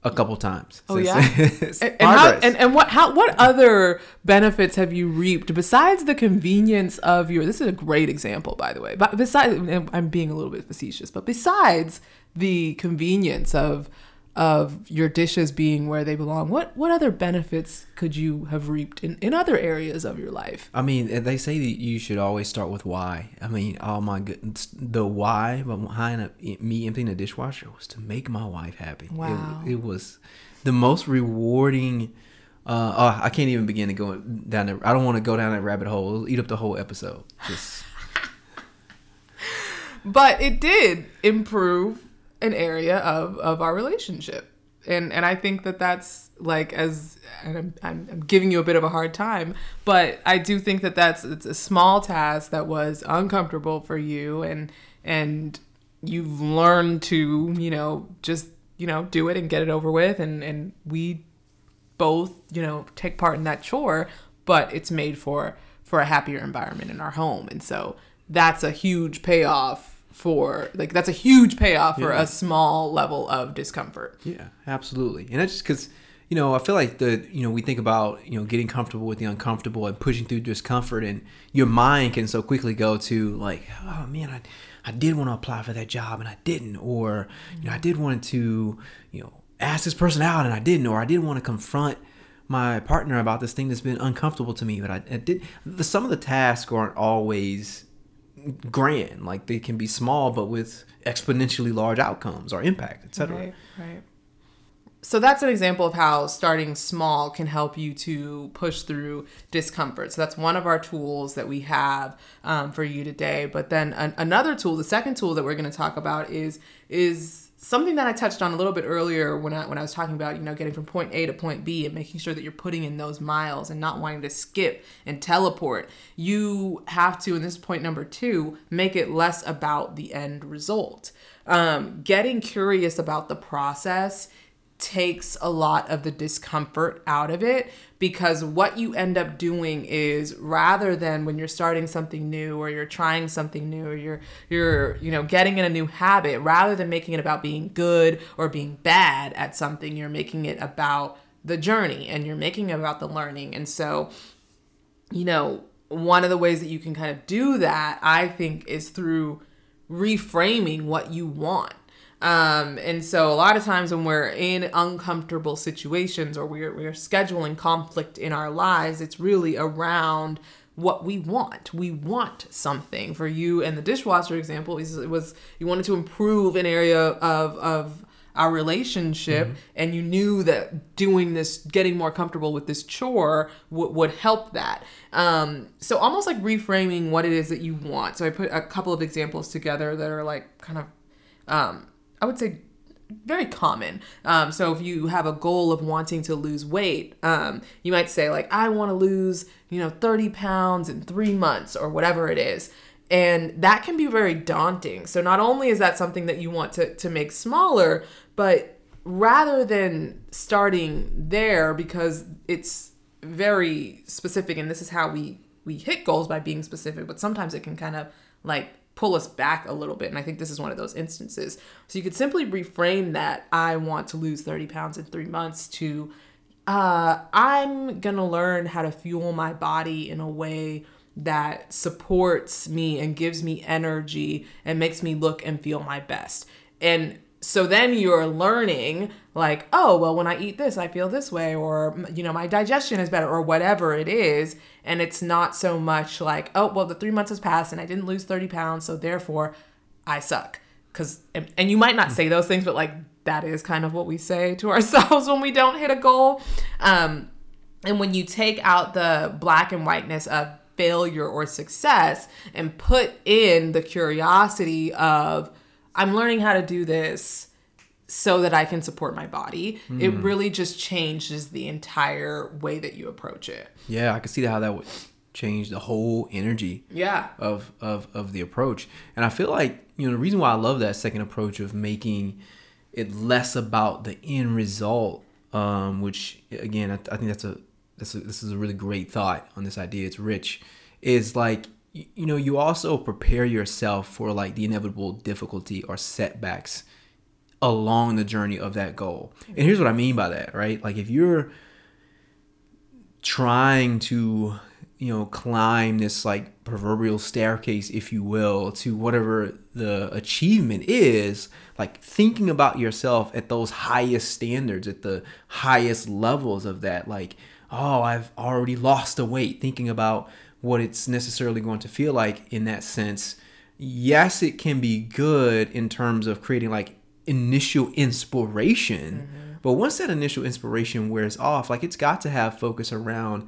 a 0.08 0.16
couple 0.16 0.36
times. 0.38 0.82
Oh 0.90 0.98
yeah, 0.98 1.18
and, 1.38 1.84
and, 1.84 2.02
how, 2.02 2.32
and 2.42 2.58
and 2.58 2.74
what 2.74 2.90
how 2.90 3.14
what 3.14 3.36
other 3.38 4.02
benefits 4.26 4.76
have 4.76 4.94
you 4.94 5.08
reaped 5.08 5.54
besides 5.54 6.06
the 6.06 6.16
convenience 6.16 6.98
of 7.00 7.30
your? 7.30 7.46
This 7.46 7.62
is 7.62 7.68
a 7.68 7.72
great 7.72 8.10
example, 8.10 8.56
by 8.56 8.74
the 8.74 8.82
way. 8.82 8.96
But 8.96 9.18
besides, 9.18 9.56
I'm 9.94 10.10
being 10.10 10.32
a 10.32 10.36
little 10.36 10.52
bit 10.52 10.66
facetious, 10.66 11.12
but 11.12 11.26
besides 11.26 12.02
the 12.36 12.76
convenience 12.76 13.56
of 13.56 13.90
of 14.38 14.90
your 14.90 15.10
dishes 15.10 15.52
being 15.52 15.88
where 15.90 16.04
they 16.04 16.16
belong, 16.16 16.50
what 16.50 16.78
what 16.78 16.92
other 16.92 17.10
benefits 17.10 17.88
could 17.96 18.16
you 18.16 18.46
have 18.46 18.70
reaped 18.70 19.04
in 19.04 19.18
in 19.20 19.34
other 19.34 19.58
areas 19.58 20.06
of 20.06 20.20
your 20.20 20.30
life? 20.32 20.70
I 20.76 20.84
mean, 20.84 21.24
they 21.24 21.38
say 21.38 21.58
that 21.58 21.80
you 21.82 21.98
should 21.98 22.20
always 22.20 22.48
start 22.48 22.70
with 22.70 22.86
why. 22.86 23.30
I 23.42 23.48
mean, 23.48 23.78
oh 23.82 24.00
my 24.00 24.20
goodness, 24.20 24.68
the 24.72 25.06
why 25.08 25.64
behind 25.64 26.22
a, 26.22 26.32
me 26.64 26.86
emptying 26.86 27.08
the 27.08 27.16
dishwasher 27.16 27.68
was 27.76 27.88
to 27.88 28.00
make 28.00 28.30
my 28.30 28.46
wife 28.46 28.76
happy. 28.76 29.08
It- 29.08 29.12
Wow. 29.12 29.64
It, 29.66 29.82
was 29.84 30.20
the 30.64 30.72
most 30.72 31.08
rewarding. 31.08 32.14
Uh, 32.66 32.94
oh, 32.96 33.20
I 33.24 33.30
can't 33.30 33.50
even 33.50 33.66
begin 33.66 33.88
to 33.88 33.94
go 33.96 34.18
down 34.18 34.68
there. 34.68 34.80
I 34.86 34.94
don't 34.94 35.04
want 35.06 35.16
to 35.18 35.22
go 35.22 35.36
down 35.36 35.54
that 35.54 35.62
rabbit 35.62 35.88
hole. 35.88 36.14
It'll 36.14 36.30
eat 36.30 36.38
up 36.40 36.48
the 36.48 36.58
whole 36.58 36.78
episode. 36.78 37.24
Just 37.48 37.84
but 40.06 40.40
it 40.42 40.60
did 40.60 41.06
improve 41.24 42.04
an 42.42 42.54
area 42.54 42.98
of 43.00 43.38
of 43.40 43.62
our 43.62 43.74
relationship. 43.74 44.52
And 44.86 45.12
and 45.12 45.26
i 45.26 45.36
think 45.36 45.64
that 45.64 45.80
that's 45.80 46.30
like 46.40 46.72
as 46.72 47.20
and 47.44 47.58
I'm, 47.58 47.74
I'm, 47.84 48.08
I'm 48.10 48.20
giving 48.22 48.52
you 48.52 48.60
a 48.60 48.64
bit 48.64 48.78
of 48.78 48.86
a 48.86 48.90
hard 48.90 49.14
time 49.14 49.54
but 49.84 50.22
i 50.26 50.38
do 50.38 50.60
think 50.60 50.82
that 50.82 50.96
that's 50.96 51.26
it's 51.26 51.46
a 51.46 51.54
small 51.54 52.00
task 52.00 52.52
that 52.52 52.68
was 52.68 53.04
uncomfortable 53.06 53.82
for 53.82 53.98
you 53.98 54.44
and 54.44 54.72
and 55.04 55.60
you've 56.04 56.40
learned 56.40 57.02
to 57.02 57.54
you 57.58 57.70
know 57.70 58.08
just 58.22 58.48
you 58.78 58.88
know 58.88 59.06
do 59.06 59.28
it 59.30 59.38
and 59.38 59.50
get 59.50 59.62
it 59.62 59.70
over 59.70 59.92
with. 59.92 60.20
And 60.20 60.44
and 60.44 60.74
we 60.86 61.26
both 61.98 62.34
you 62.52 62.62
know 62.62 62.86
take 62.96 63.18
part 63.18 63.36
in 63.36 63.44
that 63.44 63.64
chore 63.64 64.08
but 64.46 64.74
it's 64.74 64.92
made 64.92 65.18
for 65.18 65.58
for 65.84 66.00
a 66.00 66.06
happier 66.06 66.40
environment 66.40 66.92
in 66.92 67.02
our 67.02 67.12
home. 67.12 67.48
And 67.50 67.62
so 67.62 67.96
that's 68.30 68.64
a 68.64 68.72
huge 68.72 69.22
payoff 69.22 69.97
for 70.18 70.70
like 70.74 70.94
that's 70.94 71.08
a 71.08 71.12
huge 71.12 71.58
payoff 71.58 71.96
for 71.98 72.12
Yeah. 72.12 72.22
a 72.24 72.28
small 72.28 72.92
level 72.92 73.30
of 73.30 73.54
discomfort 73.54 74.20
Yeah, 74.24 74.48
absolutely. 74.66 75.28
And 75.30 75.40
that's 75.40 75.52
just 75.54 75.64
because, 75.64 75.90
you 76.28 76.36
know, 76.36 76.56
I 76.56 76.60
feel 76.60 76.74
like 76.74 76.98
the, 76.98 77.24
you 77.32 77.44
know, 77.44 77.52
we 77.52 77.62
think 77.62 77.78
about, 77.78 78.26
you 78.26 78.40
know, 78.40 78.44
getting 78.46 78.68
comfortable 78.68 79.06
with 79.06 79.20
the 79.20 79.26
uncomfortable 79.26 79.86
and 79.86 80.00
pushing 80.00 80.26
through 80.26 80.40
discomfort, 80.40 81.04
and 81.04 81.22
your 81.54 81.68
mind 81.68 82.16
can 82.16 82.28
so 82.28 82.42
quickly 82.42 82.74
go 82.74 82.98
to 82.98 83.36
like, 83.38 83.68
oh 83.86 84.08
man, 84.10 84.30
I, 84.32 84.42
I 84.84 84.92
did 84.92 85.16
want 85.16 85.30
to 85.30 85.34
apply 85.36 85.62
for 85.62 85.74
that 85.74 85.88
job 85.88 86.20
and 86.20 86.28
I 86.28 86.38
didn't, 86.44 86.78
or 86.78 87.28
you 87.62 87.68
know, 87.70 87.74
I 87.76 87.78
did 87.78 87.98
want 87.98 88.24
to, 88.26 88.80
you 89.12 89.22
know, 89.22 89.34
ask 89.60 89.84
this 89.86 89.94
person 89.94 90.24
out 90.24 90.46
and 90.46 90.54
I 90.54 90.60
didn't, 90.60 90.88
or 90.88 91.00
I 91.00 91.06
did 91.06 91.20
want 91.20 91.38
to 91.38 91.46
confront 91.46 92.00
my 92.48 92.80
partner 92.80 93.20
about 93.20 93.40
this 93.40 93.54
thing 93.54 93.68
that's 93.68 93.82
been 93.82 93.98
uncomfortable 94.00 94.54
to 94.56 94.66
me, 94.66 94.82
but 94.82 94.90
I, 94.90 95.04
I 95.12 95.18
did. 95.18 95.44
The, 95.64 95.84
some 95.84 96.04
of 96.06 96.10
the 96.10 96.18
tasks 96.18 96.72
aren't 96.72 96.96
always 96.96 97.84
grand 98.72 99.26
like 99.26 99.46
they 99.48 99.60
can 99.60 99.78
be 99.78 99.88
small 99.88 100.32
but 100.32 100.46
with 100.46 100.86
exponentially 101.06 101.74
large 101.74 102.00
outcomes 102.00 102.54
or 102.54 102.62
impact 102.62 103.06
etc 103.06 103.36
Right, 103.36 103.54
right. 103.78 104.02
So 105.08 105.20
that's 105.20 105.42
an 105.42 105.48
example 105.48 105.86
of 105.86 105.94
how 105.94 106.28
starting 106.28 106.76
small 106.76 107.30
can 107.30 107.48
help 107.48 107.78
you 107.78 107.94
to 107.94 108.50
push 108.54 108.82
through 108.82 109.26
discomfort. 109.52 110.12
So 110.12 110.22
that's 110.22 110.36
one 110.36 110.58
of 110.58 110.66
our 110.66 110.80
tools 110.80 111.36
that 111.36 111.48
we 111.48 111.62
have 111.62 112.20
um, 112.44 112.74
for 112.74 112.84
you 112.84 113.06
today. 113.06 113.46
But 113.46 113.70
then 113.70 113.94
an, 113.94 114.16
another 114.18 114.54
tool, 114.54 114.76
the 114.76 114.84
second 114.84 115.16
tool 115.16 115.34
that 115.36 115.46
we're 115.46 115.56
going 115.56 115.70
to 115.70 115.78
talk 115.78 115.96
about 115.96 116.30
is 116.30 116.60
is 116.90 117.47
something 117.58 117.96
that 117.96 118.06
I 118.08 118.14
touched 118.14 118.42
on 118.42 118.54
a 118.54 118.56
little 118.56 118.72
bit 118.72 118.86
earlier 118.86 119.38
when 119.38 119.52
I 119.52 119.66
when 119.66 119.78
I 119.78 119.82
was 119.82 119.92
talking 119.92 120.16
about 120.16 120.36
you 120.36 120.42
know 120.42 120.54
getting 120.56 120.74
from 120.74 120.86
point 120.86 121.14
A 121.14 121.26
to 121.26 121.34
point 121.34 121.66
B 121.66 121.86
and 121.86 121.94
making 121.94 122.20
sure 122.20 122.34
that 122.34 122.44
you're 122.44 122.52
putting 122.52 122.84
in 122.84 122.98
those 122.98 123.20
miles 123.20 123.70
and 123.70 123.80
not 123.80 124.00
wanting 124.00 124.22
to 124.22 124.30
skip 124.30 124.86
and 125.06 125.22
teleport. 125.22 125.90
You 126.16 126.84
have 126.88 127.22
to, 127.24 127.36
and 127.36 127.44
this 127.44 127.54
is 127.54 127.58
point 127.58 127.82
number 127.82 128.06
two, 128.06 128.58
make 128.70 128.96
it 128.96 129.10
less 129.10 129.46
about 129.46 129.96
the 129.96 130.14
end 130.14 130.46
result. 130.46 131.12
Um, 131.46 132.02
getting 132.04 132.42
curious 132.42 133.00
about 133.00 133.30
the 133.30 133.36
process 133.36 134.30
takes 134.80 135.36
a 135.42 135.50
lot 135.50 135.90
of 135.90 136.04
the 136.04 136.12
discomfort 136.12 137.02
out 137.08 137.32
of 137.32 137.44
it 137.44 137.72
because 137.98 138.44
what 138.44 138.78
you 138.78 138.94
end 138.94 139.18
up 139.18 139.38
doing 139.38 139.86
is 139.86 140.36
rather 140.36 140.96
than 140.96 141.26
when 141.26 141.40
you're 141.40 141.48
starting 141.48 141.88
something 141.88 142.30
new 142.30 142.60
or 142.60 142.70
you're 142.70 142.86
trying 142.86 143.28
something 143.28 143.70
new 143.70 143.88
or 143.88 143.96
you're 143.96 144.22
you're 144.50 144.98
you 144.98 145.12
know 145.12 145.24
getting 145.24 145.58
in 145.58 145.66
a 145.66 145.70
new 145.70 145.88
habit 145.88 146.40
rather 146.42 146.76
than 146.76 146.90
making 146.90 147.16
it 147.16 147.20
about 147.20 147.42
being 147.42 147.72
good 147.74 148.22
or 148.38 148.48
being 148.48 148.78
bad 148.84 149.34
at 149.34 149.56
something 149.56 149.98
you're 149.98 150.10
making 150.10 150.46
it 150.46 150.62
about 150.62 151.18
the 151.44 151.58
journey 151.58 152.08
and 152.08 152.28
you're 152.28 152.36
making 152.36 152.70
it 152.70 152.74
about 152.74 153.00
the 153.00 153.08
learning. 153.08 153.56
And 153.56 153.68
so 153.68 154.12
you 155.12 155.26
know 155.26 155.64
one 155.90 156.24
of 156.24 156.30
the 156.30 156.38
ways 156.38 156.60
that 156.60 156.68
you 156.68 156.80
can 156.80 156.94
kind 156.94 157.12
of 157.12 157.26
do 157.26 157.58
that 157.58 158.00
i 158.02 158.28
think 158.28 158.68
is 158.68 158.90
through 158.90 159.42
reframing 159.90 160.84
what 160.84 161.12
you 161.12 161.26
want 161.26 161.74
um, 162.22 162.80
and 162.80 163.04
so 163.06 163.32
a 163.32 163.36
lot 163.36 163.58
of 163.58 163.64
times 163.64 163.94
when 163.94 164.04
we're 164.04 164.30
in 164.30 164.70
uncomfortable 164.74 165.56
situations 165.56 166.38
or 166.38 166.46
we're, 166.46 166.74
we're 166.76 166.92
scheduling 166.92 167.56
conflict 167.56 168.18
in 168.18 168.34
our 168.34 168.50
lives, 168.50 169.02
it's 169.02 169.20
really 169.20 169.56
around 169.56 170.40
what 170.76 171.04
we 171.04 171.20
want. 171.20 171.74
We 171.74 171.92
want 171.92 172.48
something. 172.50 173.14
For 173.14 173.28
you 173.28 173.64
and 173.64 173.78
the 173.78 173.82
dishwasher 173.82 174.36
example, 174.36 174.78
it 174.78 175.10
was 175.10 175.36
you 175.60 175.68
wanted 175.68 175.86
to 175.86 175.94
improve 175.94 176.56
an 176.56 176.66
area 176.66 177.00
of 177.00 177.58
of 177.58 178.06
our 178.36 178.52
relationship, 178.52 179.48
mm-hmm. 179.48 179.58
and 179.76 179.96
you 179.96 180.02
knew 180.04 180.44
that 180.44 180.96
doing 180.96 181.34
this, 181.34 181.58
getting 181.58 181.98
more 181.98 182.12
comfortable 182.12 182.54
with 182.54 182.68
this 182.68 182.84
chore, 182.84 183.50
w- 183.72 183.92
would 183.92 184.12
help 184.12 184.54
that. 184.54 184.84
Um, 185.12 185.70
so 185.80 185.98
almost 185.98 186.28
like 186.28 186.40
reframing 186.44 187.10
what 187.10 187.26
it 187.26 187.32
is 187.32 187.50
that 187.50 187.62
you 187.62 187.74
want. 187.74 188.16
So 188.16 188.26
I 188.28 188.30
put 188.30 188.52
a 188.52 188.62
couple 188.62 188.94
of 188.94 189.02
examples 189.02 189.50
together 189.50 189.96
that 189.96 190.12
are 190.12 190.24
like 190.24 190.60
kind 190.60 190.78
of 190.78 190.86
um, 191.48 191.88
I 192.22 192.26
would 192.26 192.38
say 192.38 192.60
very 193.26 193.46
common. 193.46 194.02
Um, 194.26 194.52
so 194.52 194.74
if 194.74 194.82
you 194.82 195.08
have 195.08 195.26
a 195.26 195.32
goal 195.32 195.72
of 195.72 195.82
wanting 195.82 196.22
to 196.24 196.36
lose 196.36 196.66
weight, 196.66 197.16
um, 197.24 197.62
you 197.84 197.92
might 197.92 198.10
say 198.10 198.30
like, 198.30 198.52
I 198.52 198.70
want 198.70 198.90
to 198.90 198.94
lose, 198.94 199.46
you 199.70 199.80
know, 199.80 199.90
30 199.90 200.30
pounds 200.30 200.90
in 200.90 201.02
three 201.02 201.34
months 201.34 201.76
or 201.76 201.90
whatever 201.90 202.30
it 202.30 202.38
is. 202.38 202.72
And 203.10 203.62
that 203.62 203.84
can 203.84 203.96
be 203.96 204.08
very 204.08 204.34
daunting. 204.34 205.06
So 205.06 205.22
not 205.22 205.40
only 205.40 205.70
is 205.70 205.80
that 205.80 205.98
something 205.98 206.26
that 206.26 206.40
you 206.40 206.50
want 206.52 206.74
to, 206.74 206.94
to 206.96 207.10
make 207.10 207.32
smaller, 207.32 208.04
but 208.36 208.78
rather 209.06 209.64
than 209.64 210.22
starting 210.32 211.10
there 211.30 211.74
because 211.74 212.26
it's 212.50 212.92
very 213.24 214.04
specific 214.06 214.58
and 214.58 214.70
this 214.70 214.82
is 214.82 214.90
how 214.90 215.10
we 215.10 215.40
we 215.64 215.78
hit 215.78 216.06
goals 216.06 216.30
by 216.30 216.40
being 216.40 216.64
specific, 216.64 217.06
but 217.08 217.20
sometimes 217.20 217.54
it 217.54 217.62
can 217.62 217.76
kind 217.76 217.96
of 217.96 218.08
like 218.44 218.70
pull 218.98 219.16
us 219.16 219.28
back 219.28 219.70
a 219.70 219.72
little 219.72 219.96
bit. 219.96 220.10
And 220.10 220.18
I 220.18 220.24
think 220.24 220.40
this 220.40 220.50
is 220.50 220.60
one 220.60 220.72
of 220.72 220.78
those 220.78 220.96
instances. 220.96 221.60
So 221.88 221.98
you 221.98 222.04
could 222.04 222.16
simply 222.16 222.46
reframe 222.46 223.14
that 223.14 223.48
I 223.54 223.78
want 223.78 224.10
to 224.10 224.18
lose 224.18 224.42
30 224.42 224.66
pounds 224.68 224.98
in 224.98 225.06
three 225.06 225.26
months 225.26 225.68
to 225.70 226.12
uh, 226.66 227.20
I'm 227.32 228.02
going 228.02 228.18
to 228.18 228.24
learn 228.24 228.66
how 228.66 228.82
to 228.82 228.92
fuel 228.92 229.32
my 229.32 229.54
body 229.54 230.10
in 230.10 230.20
a 230.20 230.28
way 230.28 230.84
that 231.16 231.72
supports 231.72 232.68
me 232.68 233.00
and 233.00 233.16
gives 233.16 233.42
me 233.42 233.64
energy 233.64 234.46
and 234.66 234.78
makes 234.78 235.02
me 235.02 235.16
look 235.16 235.46
and 235.46 235.62
feel 235.62 235.80
my 235.80 236.02
best. 236.02 236.46
And 236.82 237.20
so 237.40 237.68
then 237.68 237.94
you're 237.94 238.26
learning 238.26 239.12
like 239.36 239.68
oh 239.72 239.96
well 239.98 240.16
when 240.16 240.26
i 240.26 240.38
eat 240.40 240.58
this 240.58 240.78
i 240.78 240.88
feel 240.88 241.08
this 241.08 241.32
way 241.32 241.54
or 241.54 241.98
you 242.14 242.24
know 242.24 242.34
my 242.34 242.48
digestion 242.48 243.00
is 243.00 243.10
better 243.10 243.28
or 243.28 243.42
whatever 243.42 243.94
it 243.94 244.08
is. 244.08 244.56
And 244.84 245.02
it's 245.02 245.22
not 245.22 245.56
so 245.56 245.80
much 245.80 246.22
like 246.22 246.50
oh 246.56 246.68
well 246.74 246.86
the 246.86 246.96
three 246.96 247.12
months 247.12 247.30
has 247.30 247.40
passed 247.40 247.72
and 247.72 247.82
i 247.82 247.86
didn't 247.86 248.06
lose 248.06 248.24
30 248.24 248.48
pounds 248.48 248.86
so 248.86 248.98
therefore 248.98 249.56
i 250.06 250.20
suck. 250.20 250.60
Because 250.92 251.20
and, 251.36 251.52
and 251.58 251.70
you 251.70 251.78
might 251.78 251.96
not 251.96 252.12
say 252.12 252.28
those 252.28 252.48
things 252.48 252.64
but 252.64 252.74
like 252.74 252.92
that 253.26 253.44
is 253.44 253.62
kind 253.62 253.86
of 253.86 253.94
what 253.94 254.08
we 254.08 254.18
say 254.18 254.56
to 254.56 254.70
ourselves 254.72 255.28
when 255.28 255.42
we 255.42 255.52
don't 255.52 255.78
hit 255.78 255.92
a 255.92 255.96
goal. 255.96 256.42
Um, 256.80 257.30
and 257.86 258.00
when 258.00 258.14
you 258.14 258.24
take 258.24 258.60
out 258.64 258.96
the 258.96 259.36
black 259.40 259.72
and 259.72 259.86
whiteness 259.86 260.26
of 260.26 260.48
failure 260.76 261.28
or 261.28 261.46
success 261.46 262.28
and 262.54 262.76
put 262.78 263.12
in 263.26 263.74
the 263.74 263.82
curiosity 263.82 264.94
of 264.94 265.52
I'm 265.98 266.16
learning 266.16 266.40
how 266.40 266.54
to 266.54 266.62
do 266.62 266.86
this 266.86 267.48
so 268.08 268.42
that 268.42 268.54
I 268.54 268.64
can 268.64 268.82
support 268.82 269.16
my 269.16 269.28
body. 269.28 269.82
Mm. 269.90 270.02
It 270.02 270.12
hmm. 270.12 270.22
really 270.22 270.50
just 270.50 270.80
changes 270.80 271.50
the 271.50 271.68
entire 271.68 272.56
way 272.62 272.80
that 272.80 272.94
you 272.94 273.10
approach 273.10 273.50
it. 273.50 273.68
Yeah, 273.90 274.14
I 274.14 274.20
can 274.20 274.30
see 274.30 274.44
how 274.44 274.60
that 274.60 274.74
would 274.74 274.88
change 275.34 275.70
the 275.70 275.78
whole 275.78 276.28
energy 276.32 276.84
yeah 276.90 277.28
of 277.38 277.72
of 277.82 278.08
of 278.14 278.32
the 278.32 278.42
approach. 278.42 278.88
And 279.16 279.26
I 279.26 279.30
feel 279.30 279.50
like, 279.50 279.86
you 279.98 280.08
know, 280.08 280.14
the 280.14 280.18
reason 280.18 280.40
why 280.40 280.52
I 280.52 280.56
love 280.56 280.80
that 280.80 280.96
second 280.96 281.22
approach 281.22 281.60
of 281.60 281.74
making 281.74 282.40
it 282.94 283.14
less 283.14 283.56
about 283.56 284.06
the 284.06 284.18
end 284.24 284.56
result 284.56 285.24
um, 285.54 286.02
which 286.02 286.40
again, 286.52 286.92
I, 286.92 286.96
I 287.12 287.18
think 287.18 287.30
that's 287.30 287.44
a, 287.44 287.58
that's 287.98 288.16
a 288.16 288.20
this 288.20 288.44
is 288.44 288.52
a 288.52 288.58
really 288.58 288.74
great 288.74 289.12
thought 289.12 289.50
on 289.56 289.64
this 289.64 289.78
idea. 289.78 290.06
It's 290.06 290.20
rich. 290.20 290.62
Is 291.02 291.36
like 291.36 291.68
you 292.16 292.26
know 292.26 292.36
you 292.36 292.58
also 292.58 292.98
prepare 292.98 293.46
yourself 293.46 294.08
for 294.08 294.32
like 294.32 294.56
the 294.56 294.66
inevitable 294.66 295.14
difficulty 295.14 295.84
or 295.84 295.98
setbacks 295.98 296.84
along 297.62 298.16
the 298.16 298.24
journey 298.24 298.60
of 298.60 298.74
that 298.76 298.96
goal. 298.96 299.34
And 299.48 299.60
here's 299.60 299.80
what 299.80 299.88
i 299.88 299.94
mean 299.94 300.16
by 300.16 300.30
that 300.30 300.54
right? 300.54 300.84
Like 300.84 300.98
if 300.98 301.10
you're 301.10 301.52
trying 303.22 304.00
to 304.00 304.60
you 304.98 305.14
know 305.14 305.26
climb 305.26 306.00
this 306.00 306.26
like 306.26 306.64
proverbial 306.64 307.20
staircase 307.20 307.90
if 307.90 308.12
you 308.12 308.24
will 308.24 308.72
to 308.72 308.96
whatever 308.96 309.58
the 309.74 310.14
achievement 310.14 310.84
is 310.88 311.50
like 311.78 312.02
thinking 312.02 312.50
about 312.50 312.80
yourself 312.80 313.32
at 313.36 313.50
those 313.50 313.70
highest 313.70 314.32
standards 314.32 314.88
at 314.88 315.04
the 315.04 315.24
highest 315.48 316.10
levels 316.10 316.66
of 316.66 316.82
that 316.82 317.08
like 317.08 317.36
oh 317.72 318.02
i've 318.02 318.32
already 318.38 318.76
lost 318.76 319.18
the 319.18 319.26
weight 319.26 319.62
thinking 319.62 319.88
about 319.88 320.30
what 320.62 320.82
it's 320.82 321.08
necessarily 321.08 321.62
going 321.62 321.80
to 321.80 321.88
feel 321.88 322.14
like 322.14 322.52
in 322.52 322.66
that 322.66 322.84
sense. 322.84 323.36
Yes, 323.78 324.42
it 324.42 324.58
can 324.58 324.80
be 324.80 325.00
good 325.00 325.70
in 325.72 325.88
terms 325.90 326.26
of 326.28 326.42
creating 326.42 326.72
like 326.72 326.96
initial 327.26 327.92
inspiration. 327.94 329.28
Mm-hmm. 329.28 329.54
But 329.62 329.74
once 329.74 329.98
that 329.98 330.10
initial 330.10 330.46
inspiration 330.46 331.10
wears 331.10 331.38
off, 331.38 331.70
like 331.70 331.84
it's 331.84 331.98
got 331.98 332.22
to 332.22 332.30
have 332.30 332.60
focus 332.60 332.92
around 332.92 333.48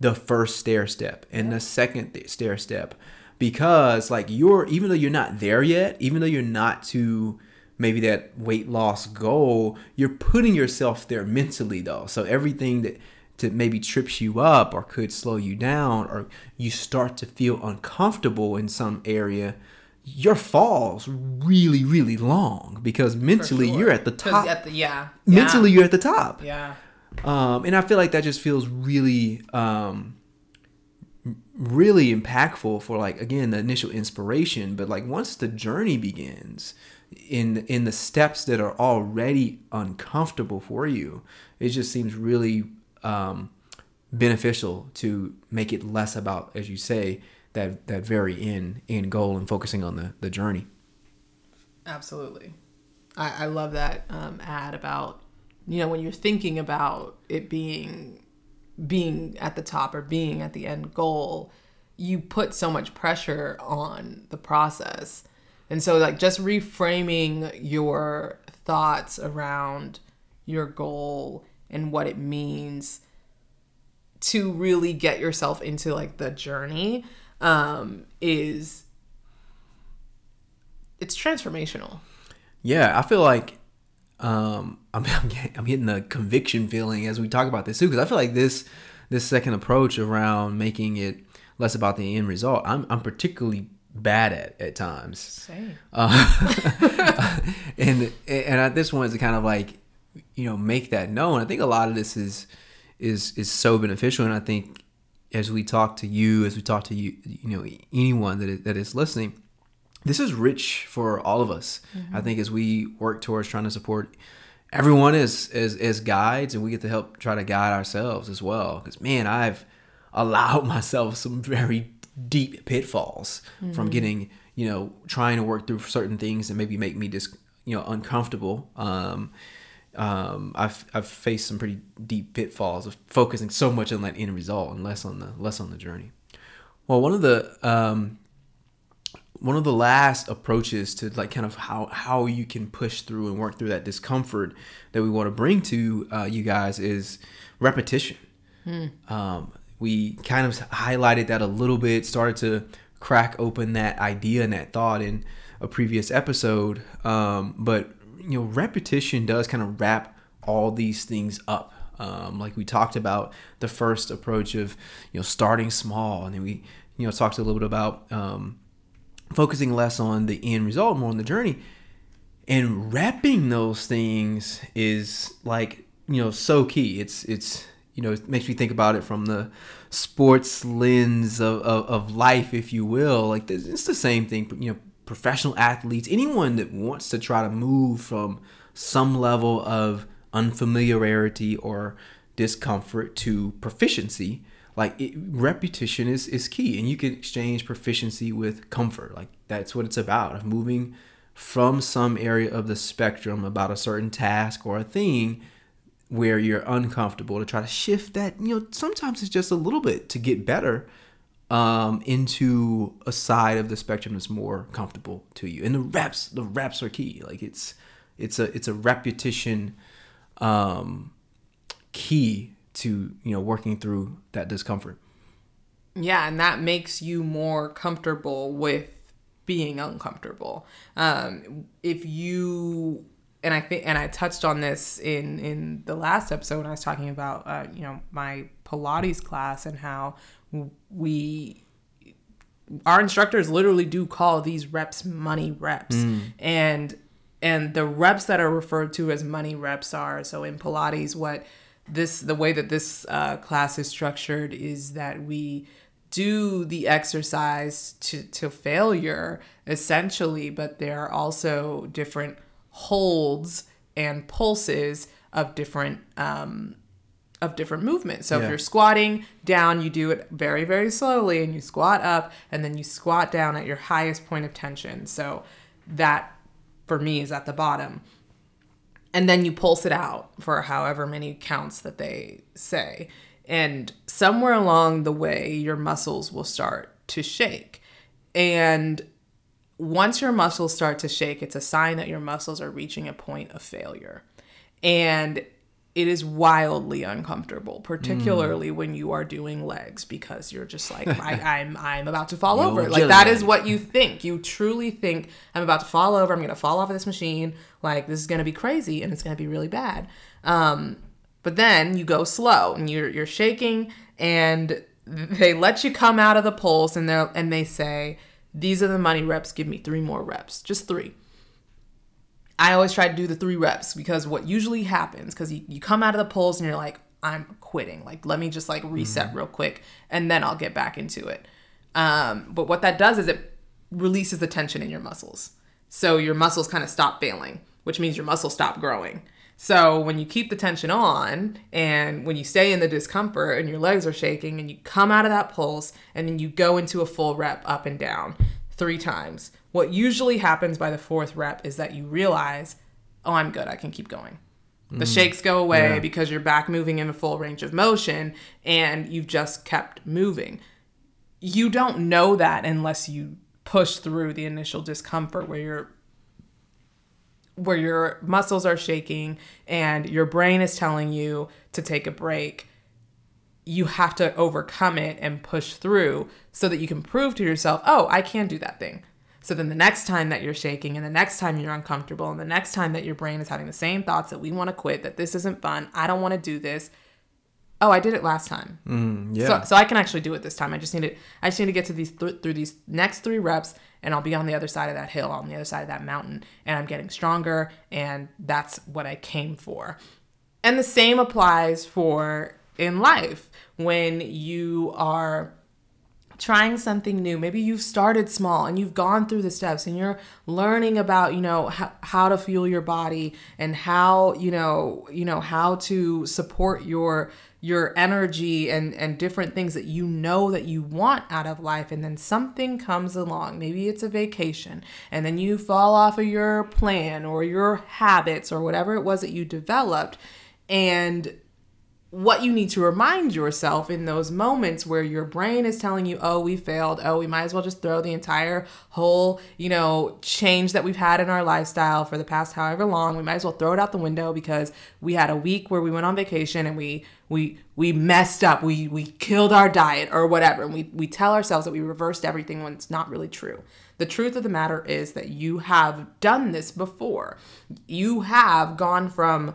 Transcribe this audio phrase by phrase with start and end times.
[0.00, 1.54] the first stair step and yeah.
[1.54, 2.94] the second stair step
[3.38, 7.38] because like you're even though you're not there yet, even though you're not to
[7.78, 12.06] maybe that weight loss goal, you're putting yourself there mentally though.
[12.06, 12.98] So everything that
[13.38, 16.26] to maybe trips you up or could slow you down or
[16.56, 19.54] you start to feel uncomfortable in some area
[20.04, 23.78] your fall's really really long because mentally sure.
[23.78, 25.74] you're at the top at the, yeah mentally yeah.
[25.74, 26.74] you're at the top yeah
[27.24, 30.14] um, and i feel like that just feels really um,
[31.56, 36.74] really impactful for like again the initial inspiration but like once the journey begins
[37.30, 41.22] in in the steps that are already uncomfortable for you
[41.60, 42.64] it just seems really
[43.04, 43.50] um,
[44.12, 47.20] beneficial to make it less about, as you say,
[47.52, 50.66] that that very end end goal and focusing on the the journey.
[51.86, 52.54] Absolutely,
[53.16, 55.20] I, I love that um, ad about
[55.66, 58.24] you know when you're thinking about it being
[58.86, 61.52] being at the top or being at the end goal,
[61.96, 65.24] you put so much pressure on the process.
[65.70, 70.00] And so like just reframing your thoughts around
[70.44, 71.44] your goal
[71.74, 73.00] and what it means
[74.20, 77.04] to really get yourself into like the journey
[77.40, 78.84] um is
[81.00, 81.98] it's transformational
[82.62, 83.58] Yeah, I feel like
[84.20, 87.88] um, I'm I'm getting, I'm getting the conviction feeling as we talk about this too,
[87.88, 88.64] because I feel like this
[89.10, 91.18] this second approach around making it
[91.58, 95.18] less about the end result, I'm I'm particularly bad at at times.
[95.18, 95.76] Same.
[95.92, 97.40] Uh,
[97.78, 99.74] and and at this one is kind of like
[100.34, 101.40] you know make that known.
[101.40, 102.46] I think a lot of this is
[102.98, 104.82] is is so beneficial, and I think
[105.32, 108.62] as we talk to you, as we talk to you, you know anyone that is,
[108.62, 109.40] that is listening,
[110.04, 111.80] this is rich for all of us.
[112.12, 114.16] I think as we work towards trying to support
[114.72, 118.42] everyone as as as guides, and we get to help try to guide ourselves as
[118.42, 118.80] well.
[118.80, 119.64] Because man, I've
[120.12, 121.90] allowed myself some very
[122.28, 123.42] deep pitfalls
[123.74, 127.36] from getting you know trying to work through certain things and maybe make me just
[127.64, 128.70] you know uncomfortable.
[128.76, 129.32] Um,
[129.96, 134.34] um, I've I've faced some pretty deep pitfalls of focusing so much on that end
[134.34, 136.12] result and less on the less on the journey.
[136.86, 138.18] Well, one of the um,
[139.40, 143.28] one of the last approaches to like kind of how how you can push through
[143.28, 144.54] and work through that discomfort
[144.92, 147.18] that we want to bring to uh, you guys is
[147.60, 148.16] repetition.
[149.08, 152.66] Um, we kind of highlighted that a little bit, started to
[153.00, 155.24] crack open that idea and that thought in
[155.60, 156.82] a previous episode.
[157.04, 157.90] Um, but
[158.28, 161.72] you know, repetition does kind of wrap all these things up.
[161.98, 164.76] Um, like we talked about the first approach of
[165.12, 166.62] you know starting small, and then we
[166.96, 168.58] you know talked a little bit about um,
[169.32, 171.58] focusing less on the end result, more on the journey.
[172.46, 177.00] And repping those things is like you know so key.
[177.00, 177.64] It's it's
[177.94, 179.50] you know it makes me think about it from the
[179.90, 183.28] sports lens of, of, of life, if you will.
[183.28, 184.50] Like this- it's the same thing.
[184.60, 188.40] You know, professional athletes, anyone that wants to try to move from
[188.72, 191.96] some level of unfamiliarity or
[192.36, 194.42] discomfort to proficiency
[194.76, 199.14] like it, repetition is, is key and you can exchange proficiency with comfort.
[199.14, 200.94] Like that's what it's about of moving
[201.32, 205.42] from some area of the spectrum about a certain task or a thing
[206.08, 208.40] where you're uncomfortable to try to shift that.
[208.40, 210.86] You know sometimes it's just a little bit to get better
[211.54, 215.64] um, into a side of the spectrum that's more comfortable to you.
[215.64, 217.22] And the reps the reps are key.
[217.24, 217.74] Like it's
[218.18, 219.76] it's a it's a repetition
[220.38, 221.12] um,
[221.92, 224.98] key to you know working through that discomfort.
[225.94, 228.90] Yeah, and that makes you more comfortable with
[229.46, 230.66] being uncomfortable.
[230.96, 233.04] Um, if you
[233.44, 236.70] and I think and I touched on this in in the last episode when I
[236.70, 240.16] was talking about uh, you know my Pilates class and how
[240.90, 241.62] we
[242.86, 245.94] our instructors literally do call these reps money reps.
[246.38, 246.98] And
[247.42, 251.44] and the reps that are referred to as money reps are so in pilates what
[251.86, 255.66] this the way that this uh, class is structured is that we
[256.10, 262.38] do the exercise to to failure essentially but there are also different
[262.76, 263.64] holds
[263.96, 266.74] and pulses of different um,
[267.40, 268.26] of different movements.
[268.26, 268.44] So Yeah.
[268.44, 272.64] if you're squatting down, you do it very, very slowly and you squat up and
[272.64, 275.06] then you squat down at your highest point of tension.
[275.06, 275.44] So
[275.86, 276.32] that
[276.86, 278.00] for me is at the bottom.
[279.12, 283.08] And then you pulse it out for however many counts that they say.
[283.44, 287.82] And somewhere along the way, your muscles will start to shake.
[288.34, 289.06] And
[289.78, 293.12] once your muscles start to shake, it's a sign that your muscles are reaching a
[293.12, 294.22] point of failure.
[294.82, 295.44] And
[295.94, 301.32] it is wildly uncomfortable, particularly when you are doing legs, because you're just like, I,
[301.60, 302.88] I'm I'm about to fall over.
[302.88, 304.24] Like that is what you think.
[304.24, 306.32] You truly think I'm about to fall over.
[306.32, 307.54] I'm gonna fall off of this machine.
[307.80, 310.08] Like this is gonna be crazy and it's gonna be really bad.
[310.42, 310.96] Um,
[311.44, 316.36] but then you go slow and you're you're shaking and they let you come out
[316.36, 318.18] of the pulse and they and they say
[318.54, 319.52] these are the money reps.
[319.52, 321.14] Give me three more reps, just three.
[322.58, 325.80] I always try to do the three reps because what usually happens, because you, you
[325.80, 328.04] come out of the pulse and you're like, I'm quitting.
[328.04, 331.46] Like, let me just like reset real quick and then I'll get back into it.
[331.96, 333.56] Um, but what that does is it
[333.90, 335.52] releases the tension in your muscles.
[335.88, 339.22] So your muscles kind of stop failing, which means your muscles stop growing.
[339.56, 343.68] So when you keep the tension on and when you stay in the discomfort and
[343.68, 346.76] your legs are shaking and you come out of that pulse and then you go
[346.76, 348.34] into a full rep up and down
[348.70, 352.76] three times, what usually happens by the fourth rep is that you realize,
[353.24, 353.68] oh, I'm good.
[353.68, 354.38] I can keep going.
[354.90, 355.14] The mm.
[355.14, 355.98] shakes go away Yeah.
[356.00, 360.60] because you're back moving in a full range of motion and you've just kept moving.
[361.40, 365.90] You don't know that unless you push through the initial discomfort where you're
[367.56, 372.68] where your muscles are shaking and your brain is telling you to take a break,
[373.64, 377.82] you have to overcome it and push through so that you can prove to yourself,
[377.86, 379.04] oh, I can do that thing.
[379.40, 382.40] So then the next time that you're shaking and the next time you're uncomfortable and
[382.40, 384.74] the next time that your brain is having the same thoughts that we want to
[384.74, 386.90] quit, that this isn't fun, I don't want to do this.
[387.80, 388.78] Oh, I did it last time.
[388.86, 389.60] Mm, yeah.
[389.60, 390.72] So, so I can actually do it this time.
[390.72, 393.20] I just need to I just need to get to these th- through these next
[393.20, 395.64] three reps and I'll be on the other side of that hill, on the other
[395.64, 399.98] side of that mountain and I'm getting stronger and that's what I came for.
[400.62, 405.52] And the same applies for in life when you are
[406.38, 407.38] trying something new.
[407.38, 411.40] Maybe you've started small and you've gone through the steps and you're learning about you
[411.40, 416.26] know how, how to fuel your body and how you know you know how to
[416.26, 421.46] support your your energy and and different things that you know that you want out
[421.46, 421.90] of life.
[421.90, 423.58] And then something comes along.
[423.58, 428.52] Maybe it's a vacation and then you fall off of your plan or your habits
[428.52, 430.18] or whatever it was that you developed.
[430.68, 431.38] And
[432.14, 436.16] what you need to remind yourself in those moments where your brain is telling you,
[436.22, 437.00] oh, we failed.
[437.02, 440.94] Oh, we might as well just throw the entire whole, you know, change that we've
[440.94, 443.16] had in our lifestyle for the past however long.
[443.16, 445.80] We might as well throw it out the window because we had a week where
[445.80, 448.62] we went on vacation and we we we messed up.
[448.62, 450.62] We we killed our diet or whatever.
[450.62, 453.64] And we, we tell ourselves that we reversed everything when it's not really true.
[453.98, 457.38] The truth of the matter is that you have done this before.
[457.88, 459.54] You have gone from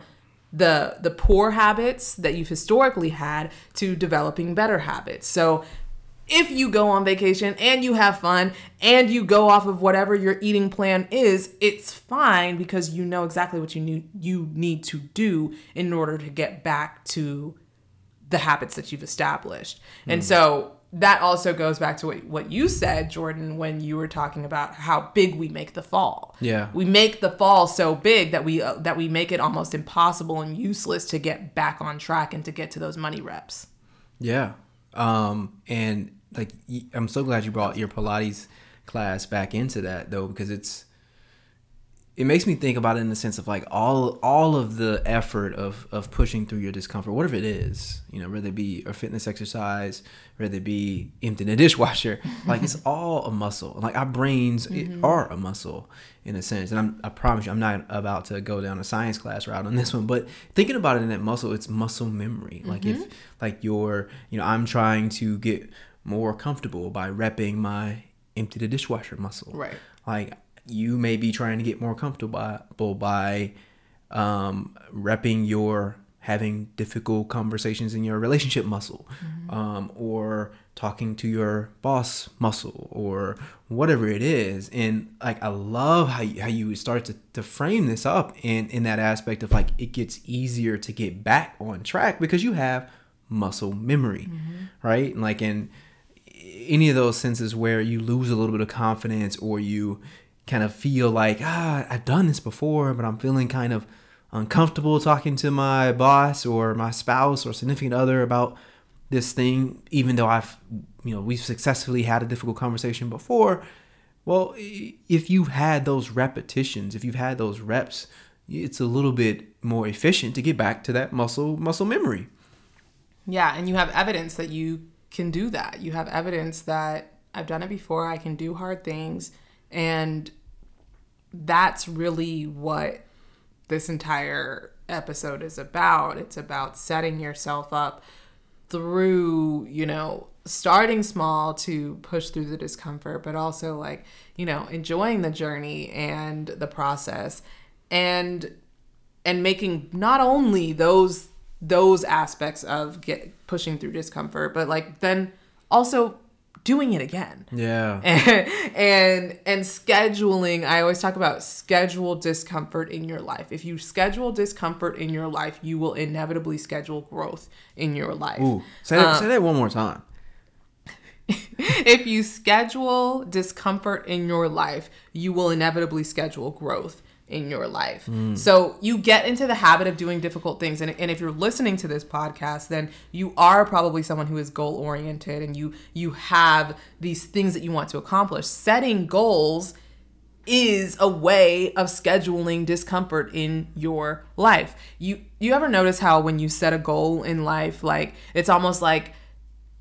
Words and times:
the 0.52 0.96
the 1.00 1.10
poor 1.10 1.52
habits 1.52 2.14
that 2.14 2.34
you've 2.34 2.48
historically 2.48 3.10
had 3.10 3.52
to 3.74 3.94
developing 3.94 4.54
better 4.54 4.80
habits. 4.80 5.26
So 5.26 5.64
if 6.30 6.50
you 6.50 6.68
go 6.68 6.88
on 6.88 7.04
vacation 7.04 7.54
and 7.58 7.82
you 7.82 7.94
have 7.94 8.20
fun 8.20 8.52
and 8.80 9.10
you 9.10 9.24
go 9.24 9.48
off 9.48 9.66
of 9.66 9.82
whatever 9.82 10.14
your 10.14 10.38
eating 10.40 10.70
plan 10.70 11.08
is, 11.10 11.54
it's 11.60 11.92
fine 11.92 12.56
because 12.56 12.90
you 12.90 13.04
know 13.04 13.24
exactly 13.24 13.60
what 13.60 13.74
you 13.74 13.82
need 13.82 14.08
you 14.18 14.48
need 14.54 14.84
to 14.84 14.98
do 14.98 15.54
in 15.74 15.92
order 15.92 16.16
to 16.16 16.30
get 16.30 16.62
back 16.62 17.04
to 17.04 17.56
the 18.30 18.38
habits 18.38 18.76
that 18.76 18.92
you've 18.92 19.02
established. 19.02 19.80
Mm. 20.06 20.14
And 20.14 20.24
so 20.24 20.72
that 20.92 21.20
also 21.20 21.52
goes 21.52 21.78
back 21.78 21.98
to 21.98 22.08
what, 22.08 22.24
what 22.24 22.50
you 22.50 22.68
said, 22.68 23.10
Jordan, 23.10 23.58
when 23.58 23.80
you 23.80 23.96
were 23.96 24.08
talking 24.08 24.44
about 24.44 24.74
how 24.74 25.12
big 25.14 25.36
we 25.36 25.48
make 25.48 25.74
the 25.74 25.82
fall. 25.82 26.36
Yeah, 26.40 26.68
we 26.72 26.84
make 26.84 27.20
the 27.20 27.30
fall 27.30 27.66
so 27.66 27.94
big 27.94 28.32
that 28.32 28.44
we 28.44 28.60
uh, 28.60 28.74
that 28.74 28.96
we 28.96 29.08
make 29.08 29.30
it 29.30 29.40
almost 29.40 29.74
impossible 29.74 30.40
and 30.40 30.56
useless 30.56 31.04
to 31.06 31.18
get 31.18 31.54
back 31.54 31.80
on 31.80 31.98
track 31.98 32.34
and 32.34 32.44
to 32.44 32.50
get 32.50 32.70
to 32.72 32.78
those 32.78 32.96
money 32.96 33.20
reps. 33.20 33.68
Yeah, 34.18 34.54
um, 34.94 35.60
and 35.68 36.10
like 36.36 36.50
I'm 36.92 37.08
so 37.08 37.22
glad 37.22 37.44
you 37.44 37.50
brought 37.50 37.76
your 37.76 37.88
Pilates 37.88 38.46
class 38.86 39.26
back 39.26 39.54
into 39.54 39.80
that 39.82 40.10
though 40.10 40.26
because 40.26 40.50
it's 40.50 40.86
it 42.20 42.26
makes 42.26 42.46
me 42.46 42.54
think 42.54 42.76
about 42.76 42.98
it 42.98 43.00
in 43.00 43.08
the 43.08 43.16
sense 43.16 43.38
of 43.38 43.48
like 43.48 43.64
all 43.70 44.18
all 44.22 44.54
of 44.54 44.76
the 44.76 45.00
effort 45.06 45.54
of 45.54 45.88
of 45.90 46.10
pushing 46.10 46.44
through 46.44 46.58
your 46.58 46.70
discomfort, 46.70 47.14
whatever 47.14 47.34
it 47.34 47.44
is, 47.44 48.02
you 48.12 48.20
know, 48.20 48.28
whether 48.28 48.48
it 48.48 48.54
be 48.54 48.84
a 48.84 48.92
fitness 48.92 49.26
exercise, 49.26 50.02
whether 50.36 50.58
it 50.58 50.64
be 50.64 51.12
emptying 51.22 51.48
a 51.48 51.56
dishwasher, 51.64 52.20
like 52.46 52.62
it's 52.62 52.76
all 52.84 53.24
a 53.24 53.30
muscle. 53.30 53.74
Like 53.80 53.96
our 53.96 54.04
brains 54.04 54.66
mm-hmm. 54.66 55.02
are 55.02 55.32
a 55.32 55.36
muscle 55.38 55.88
in 56.22 56.36
a 56.36 56.42
sense. 56.42 56.70
And 56.70 56.78
I'm, 56.78 57.00
I 57.02 57.08
promise 57.08 57.46
you, 57.46 57.52
I'm 57.52 57.58
not 57.58 57.86
about 57.88 58.26
to 58.26 58.42
go 58.42 58.60
down 58.60 58.78
a 58.78 58.84
science 58.84 59.16
class 59.16 59.48
route 59.48 59.64
on 59.64 59.74
this 59.74 59.94
one, 59.94 60.04
but 60.04 60.28
thinking 60.54 60.76
about 60.76 60.98
it 60.98 61.02
in 61.02 61.08
that 61.08 61.22
muscle, 61.22 61.54
it's 61.54 61.70
muscle 61.70 62.08
memory. 62.08 62.60
Like 62.66 62.82
mm-hmm. 62.82 63.00
if 63.00 63.12
like 63.40 63.64
you're, 63.64 64.10
you 64.28 64.36
know, 64.36 64.44
I'm 64.44 64.66
trying 64.66 65.08
to 65.20 65.38
get 65.38 65.70
more 66.04 66.34
comfortable 66.34 66.90
by 66.90 67.08
repping 67.08 67.54
my 67.54 68.04
empty 68.36 68.58
the 68.58 68.68
dishwasher 68.68 69.16
muscle. 69.16 69.52
Right. 69.54 69.76
Like 70.06 70.34
you 70.70 70.98
may 70.98 71.16
be 71.16 71.32
trying 71.32 71.58
to 71.58 71.64
get 71.64 71.80
more 71.80 71.94
comfortable 71.94 72.94
by 72.94 73.52
um, 74.10 74.76
repping 74.92 75.46
your 75.48 75.96
having 76.20 76.66
difficult 76.76 77.28
conversations 77.28 77.94
in 77.94 78.04
your 78.04 78.18
relationship 78.18 78.66
muscle 78.66 79.08
mm-hmm. 79.24 79.54
um, 79.54 79.90
or 79.94 80.52
talking 80.74 81.16
to 81.16 81.26
your 81.26 81.70
boss 81.80 82.28
muscle 82.38 82.88
or 82.90 83.36
whatever 83.68 84.06
it 84.06 84.22
is 84.22 84.68
and 84.70 85.14
like 85.22 85.42
i 85.42 85.48
love 85.48 86.08
how 86.08 86.22
you, 86.22 86.40
how 86.40 86.48
you 86.48 86.74
start 86.74 87.04
to, 87.06 87.14
to 87.32 87.42
frame 87.42 87.86
this 87.86 88.04
up 88.04 88.34
in 88.42 88.68
in 88.68 88.82
that 88.82 88.98
aspect 88.98 89.42
of 89.42 89.50
like 89.50 89.68
it 89.78 89.92
gets 89.92 90.20
easier 90.26 90.76
to 90.76 90.92
get 90.92 91.24
back 91.24 91.56
on 91.58 91.82
track 91.82 92.20
because 92.20 92.44
you 92.44 92.52
have 92.52 92.88
muscle 93.28 93.72
memory 93.72 94.28
mm-hmm. 94.30 94.64
right 94.82 95.14
and 95.14 95.22
like 95.22 95.40
in 95.40 95.70
any 96.66 96.88
of 96.88 96.96
those 96.96 97.16
senses 97.16 97.54
where 97.54 97.80
you 97.80 97.98
lose 97.98 98.30
a 98.30 98.36
little 98.36 98.52
bit 98.52 98.60
of 98.60 98.68
confidence 98.68 99.36
or 99.38 99.58
you 99.58 100.00
kind 100.46 100.62
of 100.62 100.74
feel 100.74 101.10
like 101.10 101.38
ah 101.42 101.86
I've 101.88 102.04
done 102.04 102.26
this 102.26 102.40
before, 102.40 102.94
but 102.94 103.04
I'm 103.04 103.18
feeling 103.18 103.48
kind 103.48 103.72
of 103.72 103.86
uncomfortable 104.32 105.00
talking 105.00 105.36
to 105.36 105.50
my 105.50 105.92
boss 105.92 106.46
or 106.46 106.74
my 106.74 106.90
spouse 106.90 107.44
or 107.44 107.52
significant 107.52 107.94
other 107.94 108.22
about 108.22 108.56
this 109.10 109.32
thing, 109.32 109.82
even 109.90 110.16
though 110.16 110.26
I've 110.26 110.56
you 111.04 111.14
know 111.14 111.20
we've 111.20 111.40
successfully 111.40 112.04
had 112.04 112.22
a 112.22 112.26
difficult 112.26 112.56
conversation 112.56 113.08
before. 113.08 113.62
Well, 114.24 114.54
if 114.56 115.30
you've 115.30 115.48
had 115.48 115.84
those 115.84 116.10
repetitions, 116.10 116.94
if 116.94 117.04
you've 117.04 117.14
had 117.14 117.38
those 117.38 117.60
reps, 117.60 118.06
it's 118.48 118.78
a 118.78 118.84
little 118.84 119.12
bit 119.12 119.46
more 119.64 119.86
efficient 119.88 120.34
to 120.34 120.42
get 120.42 120.56
back 120.56 120.84
to 120.84 120.92
that 120.92 121.12
muscle 121.12 121.56
muscle 121.56 121.86
memory. 121.86 122.28
Yeah, 123.26 123.54
and 123.56 123.68
you 123.68 123.76
have 123.76 123.90
evidence 123.90 124.34
that 124.34 124.50
you 124.50 124.88
can 125.10 125.30
do 125.30 125.50
that. 125.50 125.80
You 125.80 125.92
have 125.92 126.08
evidence 126.08 126.62
that 126.62 127.14
I've 127.34 127.46
done 127.46 127.62
it 127.62 127.68
before. 127.68 128.06
I 128.06 128.16
can 128.16 128.36
do 128.36 128.54
hard 128.54 128.84
things 128.84 129.32
and 129.70 130.30
that's 131.32 131.88
really 131.88 132.46
what 132.46 133.00
this 133.68 133.88
entire 133.88 134.72
episode 134.88 135.42
is 135.42 135.58
about. 135.58 136.16
It's 136.18 136.36
about 136.36 136.76
setting 136.76 137.20
yourself 137.20 137.72
up 137.72 138.02
through, 138.68 139.66
you 139.70 139.86
know, 139.86 140.28
starting 140.44 141.02
small 141.02 141.54
to 141.54 141.96
push 142.02 142.30
through 142.30 142.46
the 142.46 142.56
discomfort, 142.56 143.22
but 143.22 143.34
also 143.34 143.76
like, 143.76 144.04
you 144.36 144.46
know, 144.46 144.66
enjoying 144.70 145.22
the 145.22 145.30
journey 145.30 145.90
and 145.90 146.48
the 146.48 146.66
process 146.66 147.42
and 147.90 148.54
and 149.24 149.42
making 149.42 149.90
not 149.92 150.20
only 150.20 150.72
those 150.72 151.28
those 151.60 152.04
aspects 152.04 152.64
of 152.64 153.00
get 153.00 153.46
pushing 153.46 153.78
through 153.78 153.92
discomfort, 153.92 154.54
but 154.54 154.68
like 154.68 155.00
then 155.00 155.32
also 155.70 156.18
doing 156.64 156.92
it 156.92 157.02
again. 157.02 157.46
Yeah. 157.52 158.00
And, 158.02 158.48
and 158.76 159.38
and 159.46 159.60
scheduling, 159.62 160.64
I 160.64 160.80
always 160.80 161.00
talk 161.00 161.16
about 161.16 161.42
schedule 161.42 162.14
discomfort 162.16 162.90
in 162.90 163.04
your 163.04 163.20
life. 163.20 163.48
If 163.50 163.64
you 163.64 163.78
schedule 163.78 164.32
discomfort 164.32 164.96
in 164.98 165.10
your 165.10 165.28
life, 165.28 165.58
you 165.62 165.78
will 165.78 165.94
inevitably 165.94 166.58
schedule 166.58 167.02
growth 167.02 167.48
in 167.76 167.96
your 167.96 168.14
life. 168.14 168.40
Ooh. 168.40 168.62
Say 168.82 168.96
that, 168.96 169.06
um, 169.06 169.20
say 169.20 169.28
that 169.28 169.42
one 169.42 169.56
more 169.56 169.68
time. 169.68 170.02
if 171.28 172.06
you 172.06 172.22
schedule 172.22 173.24
discomfort 173.24 174.06
in 174.06 174.28
your 174.28 174.48
life, 174.48 174.90
you 175.12 175.32
will 175.32 175.50
inevitably 175.50 176.04
schedule 176.04 176.50
growth 176.50 177.02
in 177.30 177.48
your 177.48 177.66
life. 177.66 178.06
Mm. 178.06 178.36
So 178.36 178.76
you 178.80 178.98
get 178.98 179.26
into 179.26 179.46
the 179.46 179.54
habit 179.54 179.86
of 179.86 179.96
doing 179.96 180.20
difficult 180.20 180.60
things. 180.60 180.80
And, 180.80 180.94
and 180.98 181.10
if 181.10 181.20
you're 181.20 181.30
listening 181.30 181.76
to 181.78 181.88
this 181.88 182.04
podcast, 182.04 182.68
then 182.68 182.90
you 183.12 183.32
are 183.36 183.64
probably 183.64 184.02
someone 184.02 184.26
who 184.26 184.36
is 184.36 184.50
goal 184.50 184.74
oriented 184.74 185.42
and 185.42 185.56
you 185.56 185.72
you 185.94 186.10
have 186.10 186.76
these 187.00 187.24
things 187.24 187.54
that 187.54 187.62
you 187.62 187.72
want 187.72 187.88
to 187.90 187.98
accomplish. 187.98 188.46
Setting 188.46 189.06
goals 189.06 189.74
is 190.46 190.96
a 190.98 191.08
way 191.08 191.72
of 191.74 191.86
scheduling 191.86 192.66
discomfort 192.66 193.30
in 193.32 193.68
your 193.76 194.24
life. 194.36 194.74
You 194.98 195.24
you 195.38 195.52
ever 195.52 195.68
notice 195.68 196.00
how 196.00 196.20
when 196.20 196.38
you 196.38 196.48
set 196.48 196.72
a 196.72 196.78
goal 196.78 197.22
in 197.22 197.44
life, 197.44 197.82
like 197.84 198.14
it's 198.34 198.48
almost 198.48 198.82
like 198.82 199.14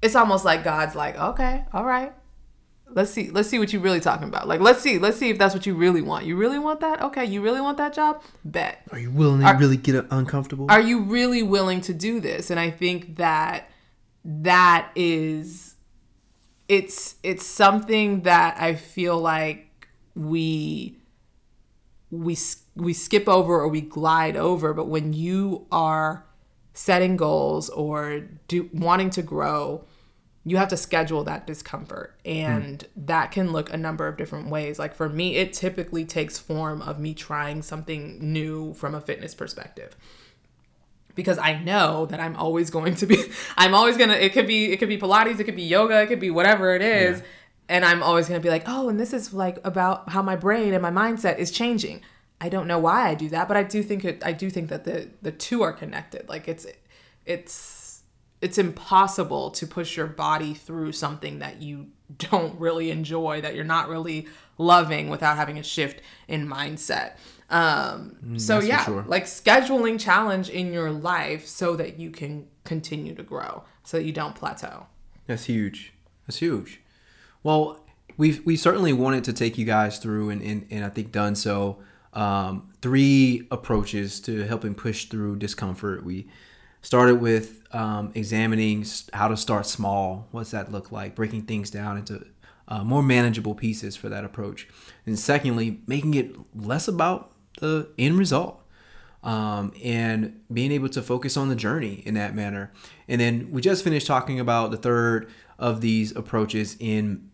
it's 0.02 0.16
almost 0.16 0.46
like 0.46 0.64
God's 0.64 0.96
like, 0.96 1.18
okay, 1.18 1.66
all 1.74 1.86
right, 1.86 2.14
let's 2.94 3.12
see 3.12 3.30
let's 3.32 3.50
see 3.50 3.60
what 3.60 3.72
you're 3.74 3.82
really 3.82 4.00
talking 4.00 4.28
about. 4.28 4.48
Like 4.48 4.60
let's 4.60 4.82
see 4.82 5.00
let's 5.00 5.18
see 5.18 5.30
if 5.30 5.38
that's 5.38 5.54
what 5.54 5.66
you 5.66 5.76
really 5.76 6.02
want. 6.02 6.26
You 6.26 6.36
really 6.36 6.60
want 6.60 6.80
that? 6.82 7.02
Okay 7.02 7.26
you 7.26 7.42
really 7.42 7.62
want 7.62 7.78
that 7.78 7.94
job? 7.94 8.22
Bet. 8.44 8.82
Are 8.92 9.00
you 9.00 9.12
willing 9.12 9.42
to 9.42 9.48
are, 9.48 9.58
really 9.58 9.78
get 9.78 10.06
uncomfortable? 10.12 10.68
Are 10.70 10.82
you 10.82 11.02
really 11.02 11.44
willing 11.44 11.82
to 11.82 11.94
do 11.94 12.20
this? 12.20 12.50
And 12.50 12.60
i 12.60 12.70
think 12.70 13.18
that 13.18 13.70
that 14.24 14.92
is 14.96 15.76
it's 16.68 17.16
it's 17.24 17.46
something 17.46 18.22
that 18.24 18.58
i 18.60 18.76
feel 18.76 19.18
like 19.18 19.88
we 20.14 21.00
we 22.12 22.38
we 22.76 22.94
skip 22.94 23.28
over 23.28 23.60
or 23.60 23.68
we 23.68 23.82
glide 23.82 24.36
over. 24.36 24.74
But 24.74 24.88
when 24.88 25.14
you 25.14 25.68
are 25.72 26.26
setting 26.74 27.18
goals 27.18 27.70
or 27.70 28.22
do 28.48 28.70
wanting 28.74 29.10
to 29.12 29.22
grow 29.22 29.84
you 30.46 30.58
have 30.58 30.70
to 30.70 30.78
schedule 30.78 31.24
that 31.26 31.46
discomfort 31.46 32.16
and 32.26 32.80
mm. 32.80 32.88
that 32.96 33.32
can 33.32 33.52
look 33.52 33.72
a 33.72 33.78
number 33.78 34.08
of 34.08 34.18
different 34.18 34.50
ways 34.50 34.80
like 34.80 34.96
for 34.96 35.10
me 35.10 35.36
it 35.36 35.54
typically 35.54 36.06
takes 36.06 36.38
form 36.38 36.82
of 36.82 37.00
me 37.00 37.14
trying 37.14 37.62
something 37.62 38.18
new 38.22 38.74
from 38.74 38.96
a 38.96 39.02
fitness 39.02 39.36
perspective 39.36 39.96
because 41.20 41.38
I 41.38 41.60
know 41.60 42.06
that 42.06 42.22
I'm 42.22 42.38
always 42.38 42.70
going 42.70 42.96
to 42.96 43.06
be 43.06 43.18
I'm 43.58 43.74
always 43.74 43.98
going 43.98 44.10
to 44.10 44.24
it 44.24 44.32
could 44.32 44.48
be 44.48 44.72
it 44.72 44.78
could 44.78 44.90
be 44.90 44.98
pilates, 44.98 45.40
it 45.40 45.44
could 45.44 45.56
be 45.56 45.64
yoga, 45.64 46.02
it 46.02 46.08
could 46.08 46.20
be 46.20 46.32
whatever 46.32 46.76
it 46.76 46.82
is. 46.82 47.20
Yeah. 47.20 47.26
And 47.68 47.86
I'm 47.86 48.02
always 48.02 48.28
going 48.28 48.42
to 48.42 48.44
be 48.44 48.50
like, 48.50 48.64
"Oh, 48.66 48.90
and 48.90 49.00
this 49.00 49.14
is 49.14 49.32
like 49.32 49.60
about 49.64 50.10
how 50.10 50.24
my 50.24 50.36
brain 50.36 50.74
and 50.74 50.82
my 50.82 50.90
mindset 50.90 51.38
is 51.38 51.52
changing." 51.52 52.02
I 52.42 52.50
don't 52.50 52.68
know 52.68 52.80
why 52.80 53.10
I 53.10 53.14
do 53.14 53.30
that, 53.30 53.48
but 53.48 53.58
I 53.58 53.64
do 53.64 53.84
think 53.84 54.06
it 54.06 54.26
I 54.26 54.32
do 54.32 54.50
think 54.50 54.70
that 54.70 54.86
the 54.86 55.10
the 55.22 55.32
two 55.32 55.62
are 55.62 55.74
connected. 55.74 56.28
Like 56.28 56.48
it's 56.48 56.66
it's 57.26 57.54
it's 58.42 58.58
impossible 58.58 59.52
to 59.52 59.68
push 59.68 59.98
your 59.98 60.08
body 60.08 60.54
through 60.54 60.92
something 60.92 61.40
that 61.40 61.62
you 61.62 61.88
don't 62.18 62.60
really 62.60 62.92
enjoy, 62.92 63.42
that 63.42 63.56
you're 63.56 63.64
not 63.64 63.90
really 63.90 64.28
loving 64.58 65.10
without 65.10 65.38
having 65.38 65.58
a 65.58 65.64
shift 65.64 66.02
in 66.28 66.48
mindset. 66.48 67.14
Um, 67.50 68.16
mm, 68.24 68.42
so 68.42 68.60
yeah, 68.60 68.84
sure. 68.84 69.04
like 69.08 69.26
scheduling 69.26 70.00
challenge 70.00 70.50
in 70.50 70.72
your 70.72 70.92
life 70.92 71.48
so 71.48 71.76
that 71.76 72.00
you 72.00 72.12
can 72.12 72.48
continue 72.64 73.16
to 73.16 73.24
grow, 73.24 73.64
so 73.84 73.98
that 73.98 74.04
you 74.04 74.12
don't 74.12 74.36
plateau. 74.36 74.86
That's 75.26 75.46
huge. 75.46 75.94
That's 76.28 76.38
huge. 76.38 76.82
Well, 77.42 77.84
we've 78.18 78.46
we 78.46 78.56
certainly 78.56 78.94
wanted 78.94 79.24
to 79.26 79.34
take 79.34 79.58
you 79.58 79.66
guys 79.66 79.98
through, 79.98 80.30
and 80.30 80.42
and, 80.44 80.68
and 80.70 80.86
I 80.86 80.90
think 80.90 81.12
done 81.12 81.36
so. 81.36 81.80
Um, 82.14 82.72
three 82.82 83.48
approaches 83.52 84.20
to 84.22 84.44
helping 84.44 84.76
push 84.76 85.06
through 85.06 85.38
discomfort. 85.38 86.04
We 86.04 86.28
started 86.82 87.16
with 87.16 87.62
um, 87.72 88.12
examining 88.16 88.86
how 89.14 89.28
to 89.28 89.38
start 89.38 89.66
small. 89.66 90.28
What's 90.32 90.52
that 90.52 90.72
look 90.72 90.92
like? 90.92 91.16
Breaking 91.16 91.44
things 91.44 91.70
down 91.70 91.98
into 91.98 92.26
uh, 92.68 92.84
more 92.84 93.04
manageable 93.04 93.56
pieces 93.56 93.96
for 93.96 94.10
that 94.10 94.24
approach. 94.24 94.68
And 95.06 95.18
secondly, 95.18 95.82
making 95.88 96.14
it 96.14 96.36
less 96.56 96.88
about 96.88 97.32
the 97.60 97.90
end 97.98 98.18
result 98.18 98.62
um, 99.24 99.74
and 99.84 100.40
being 100.52 100.72
able 100.72 100.90
to 100.90 101.02
focus 101.02 101.36
on 101.36 101.50
the 101.50 101.56
journey 101.56 102.04
in 102.06 102.14
that 102.14 102.36
manner. 102.36 102.72
And 103.08 103.20
then 103.20 103.52
we 103.52 103.62
just 103.62 103.84
finished 103.84 104.08
talking 104.08 104.40
about 104.40 104.72
the 104.72 104.78
third 104.78 105.30
of 105.58 105.82
these 105.82 106.16
approaches 106.16 106.78
in 106.80 107.30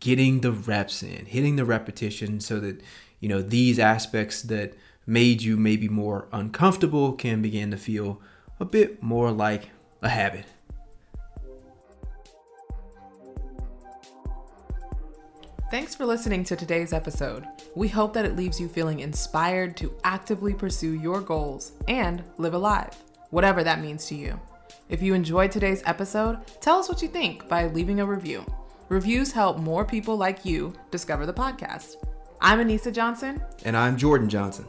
getting 0.00 0.40
the 0.40 0.52
reps 0.52 1.02
in, 1.02 1.26
hitting 1.26 1.56
the 1.56 1.64
repetition 1.64 2.40
so 2.40 2.58
that, 2.60 2.82
you 3.20 3.28
know, 3.28 3.42
these 3.42 3.78
aspects 3.78 4.42
that 4.42 4.74
made 5.06 5.42
you 5.42 5.56
maybe 5.56 5.88
more 5.88 6.28
uncomfortable 6.32 7.12
can 7.12 7.40
begin 7.40 7.70
to 7.70 7.76
feel 7.76 8.20
a 8.60 8.64
bit 8.64 9.02
more 9.02 9.30
like 9.30 9.70
a 10.02 10.08
habit. 10.08 10.44
Thanks 15.70 15.94
for 15.94 16.06
listening 16.06 16.44
to 16.44 16.56
today's 16.56 16.94
episode. 16.94 17.46
We 17.74 17.88
hope 17.88 18.14
that 18.14 18.24
it 18.24 18.36
leaves 18.36 18.58
you 18.58 18.68
feeling 18.68 19.00
inspired 19.00 19.76
to 19.76 19.94
actively 20.02 20.54
pursue 20.54 20.94
your 20.94 21.20
goals 21.20 21.72
and 21.88 22.24
live 22.38 22.54
alive, 22.54 22.94
whatever 23.30 23.62
that 23.62 23.82
means 23.82 24.06
to 24.06 24.14
you. 24.14 24.40
If 24.88 25.02
you 25.02 25.12
enjoyed 25.12 25.52
today's 25.52 25.82
episode, 25.84 26.38
tell 26.62 26.78
us 26.78 26.88
what 26.88 27.02
you 27.02 27.08
think 27.08 27.46
by 27.48 27.66
leaving 27.66 28.00
a 28.00 28.06
review. 28.06 28.46
Reviews 28.88 29.30
help 29.30 29.58
more 29.58 29.84
people 29.84 30.16
like 30.16 30.46
you 30.46 30.72
discover 30.90 31.26
the 31.26 31.34
podcast. 31.34 31.96
I'm 32.40 32.60
Anisa 32.60 32.90
Johnson. 32.90 33.42
And 33.66 33.76
I'm 33.76 33.98
Jordan 33.98 34.30
Johnson. 34.30 34.64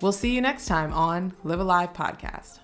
We'll 0.00 0.12
see 0.12 0.34
you 0.34 0.40
next 0.40 0.64
time 0.64 0.94
on 0.94 1.34
Live 1.44 1.60
Alive 1.60 1.92
Podcast. 1.92 2.60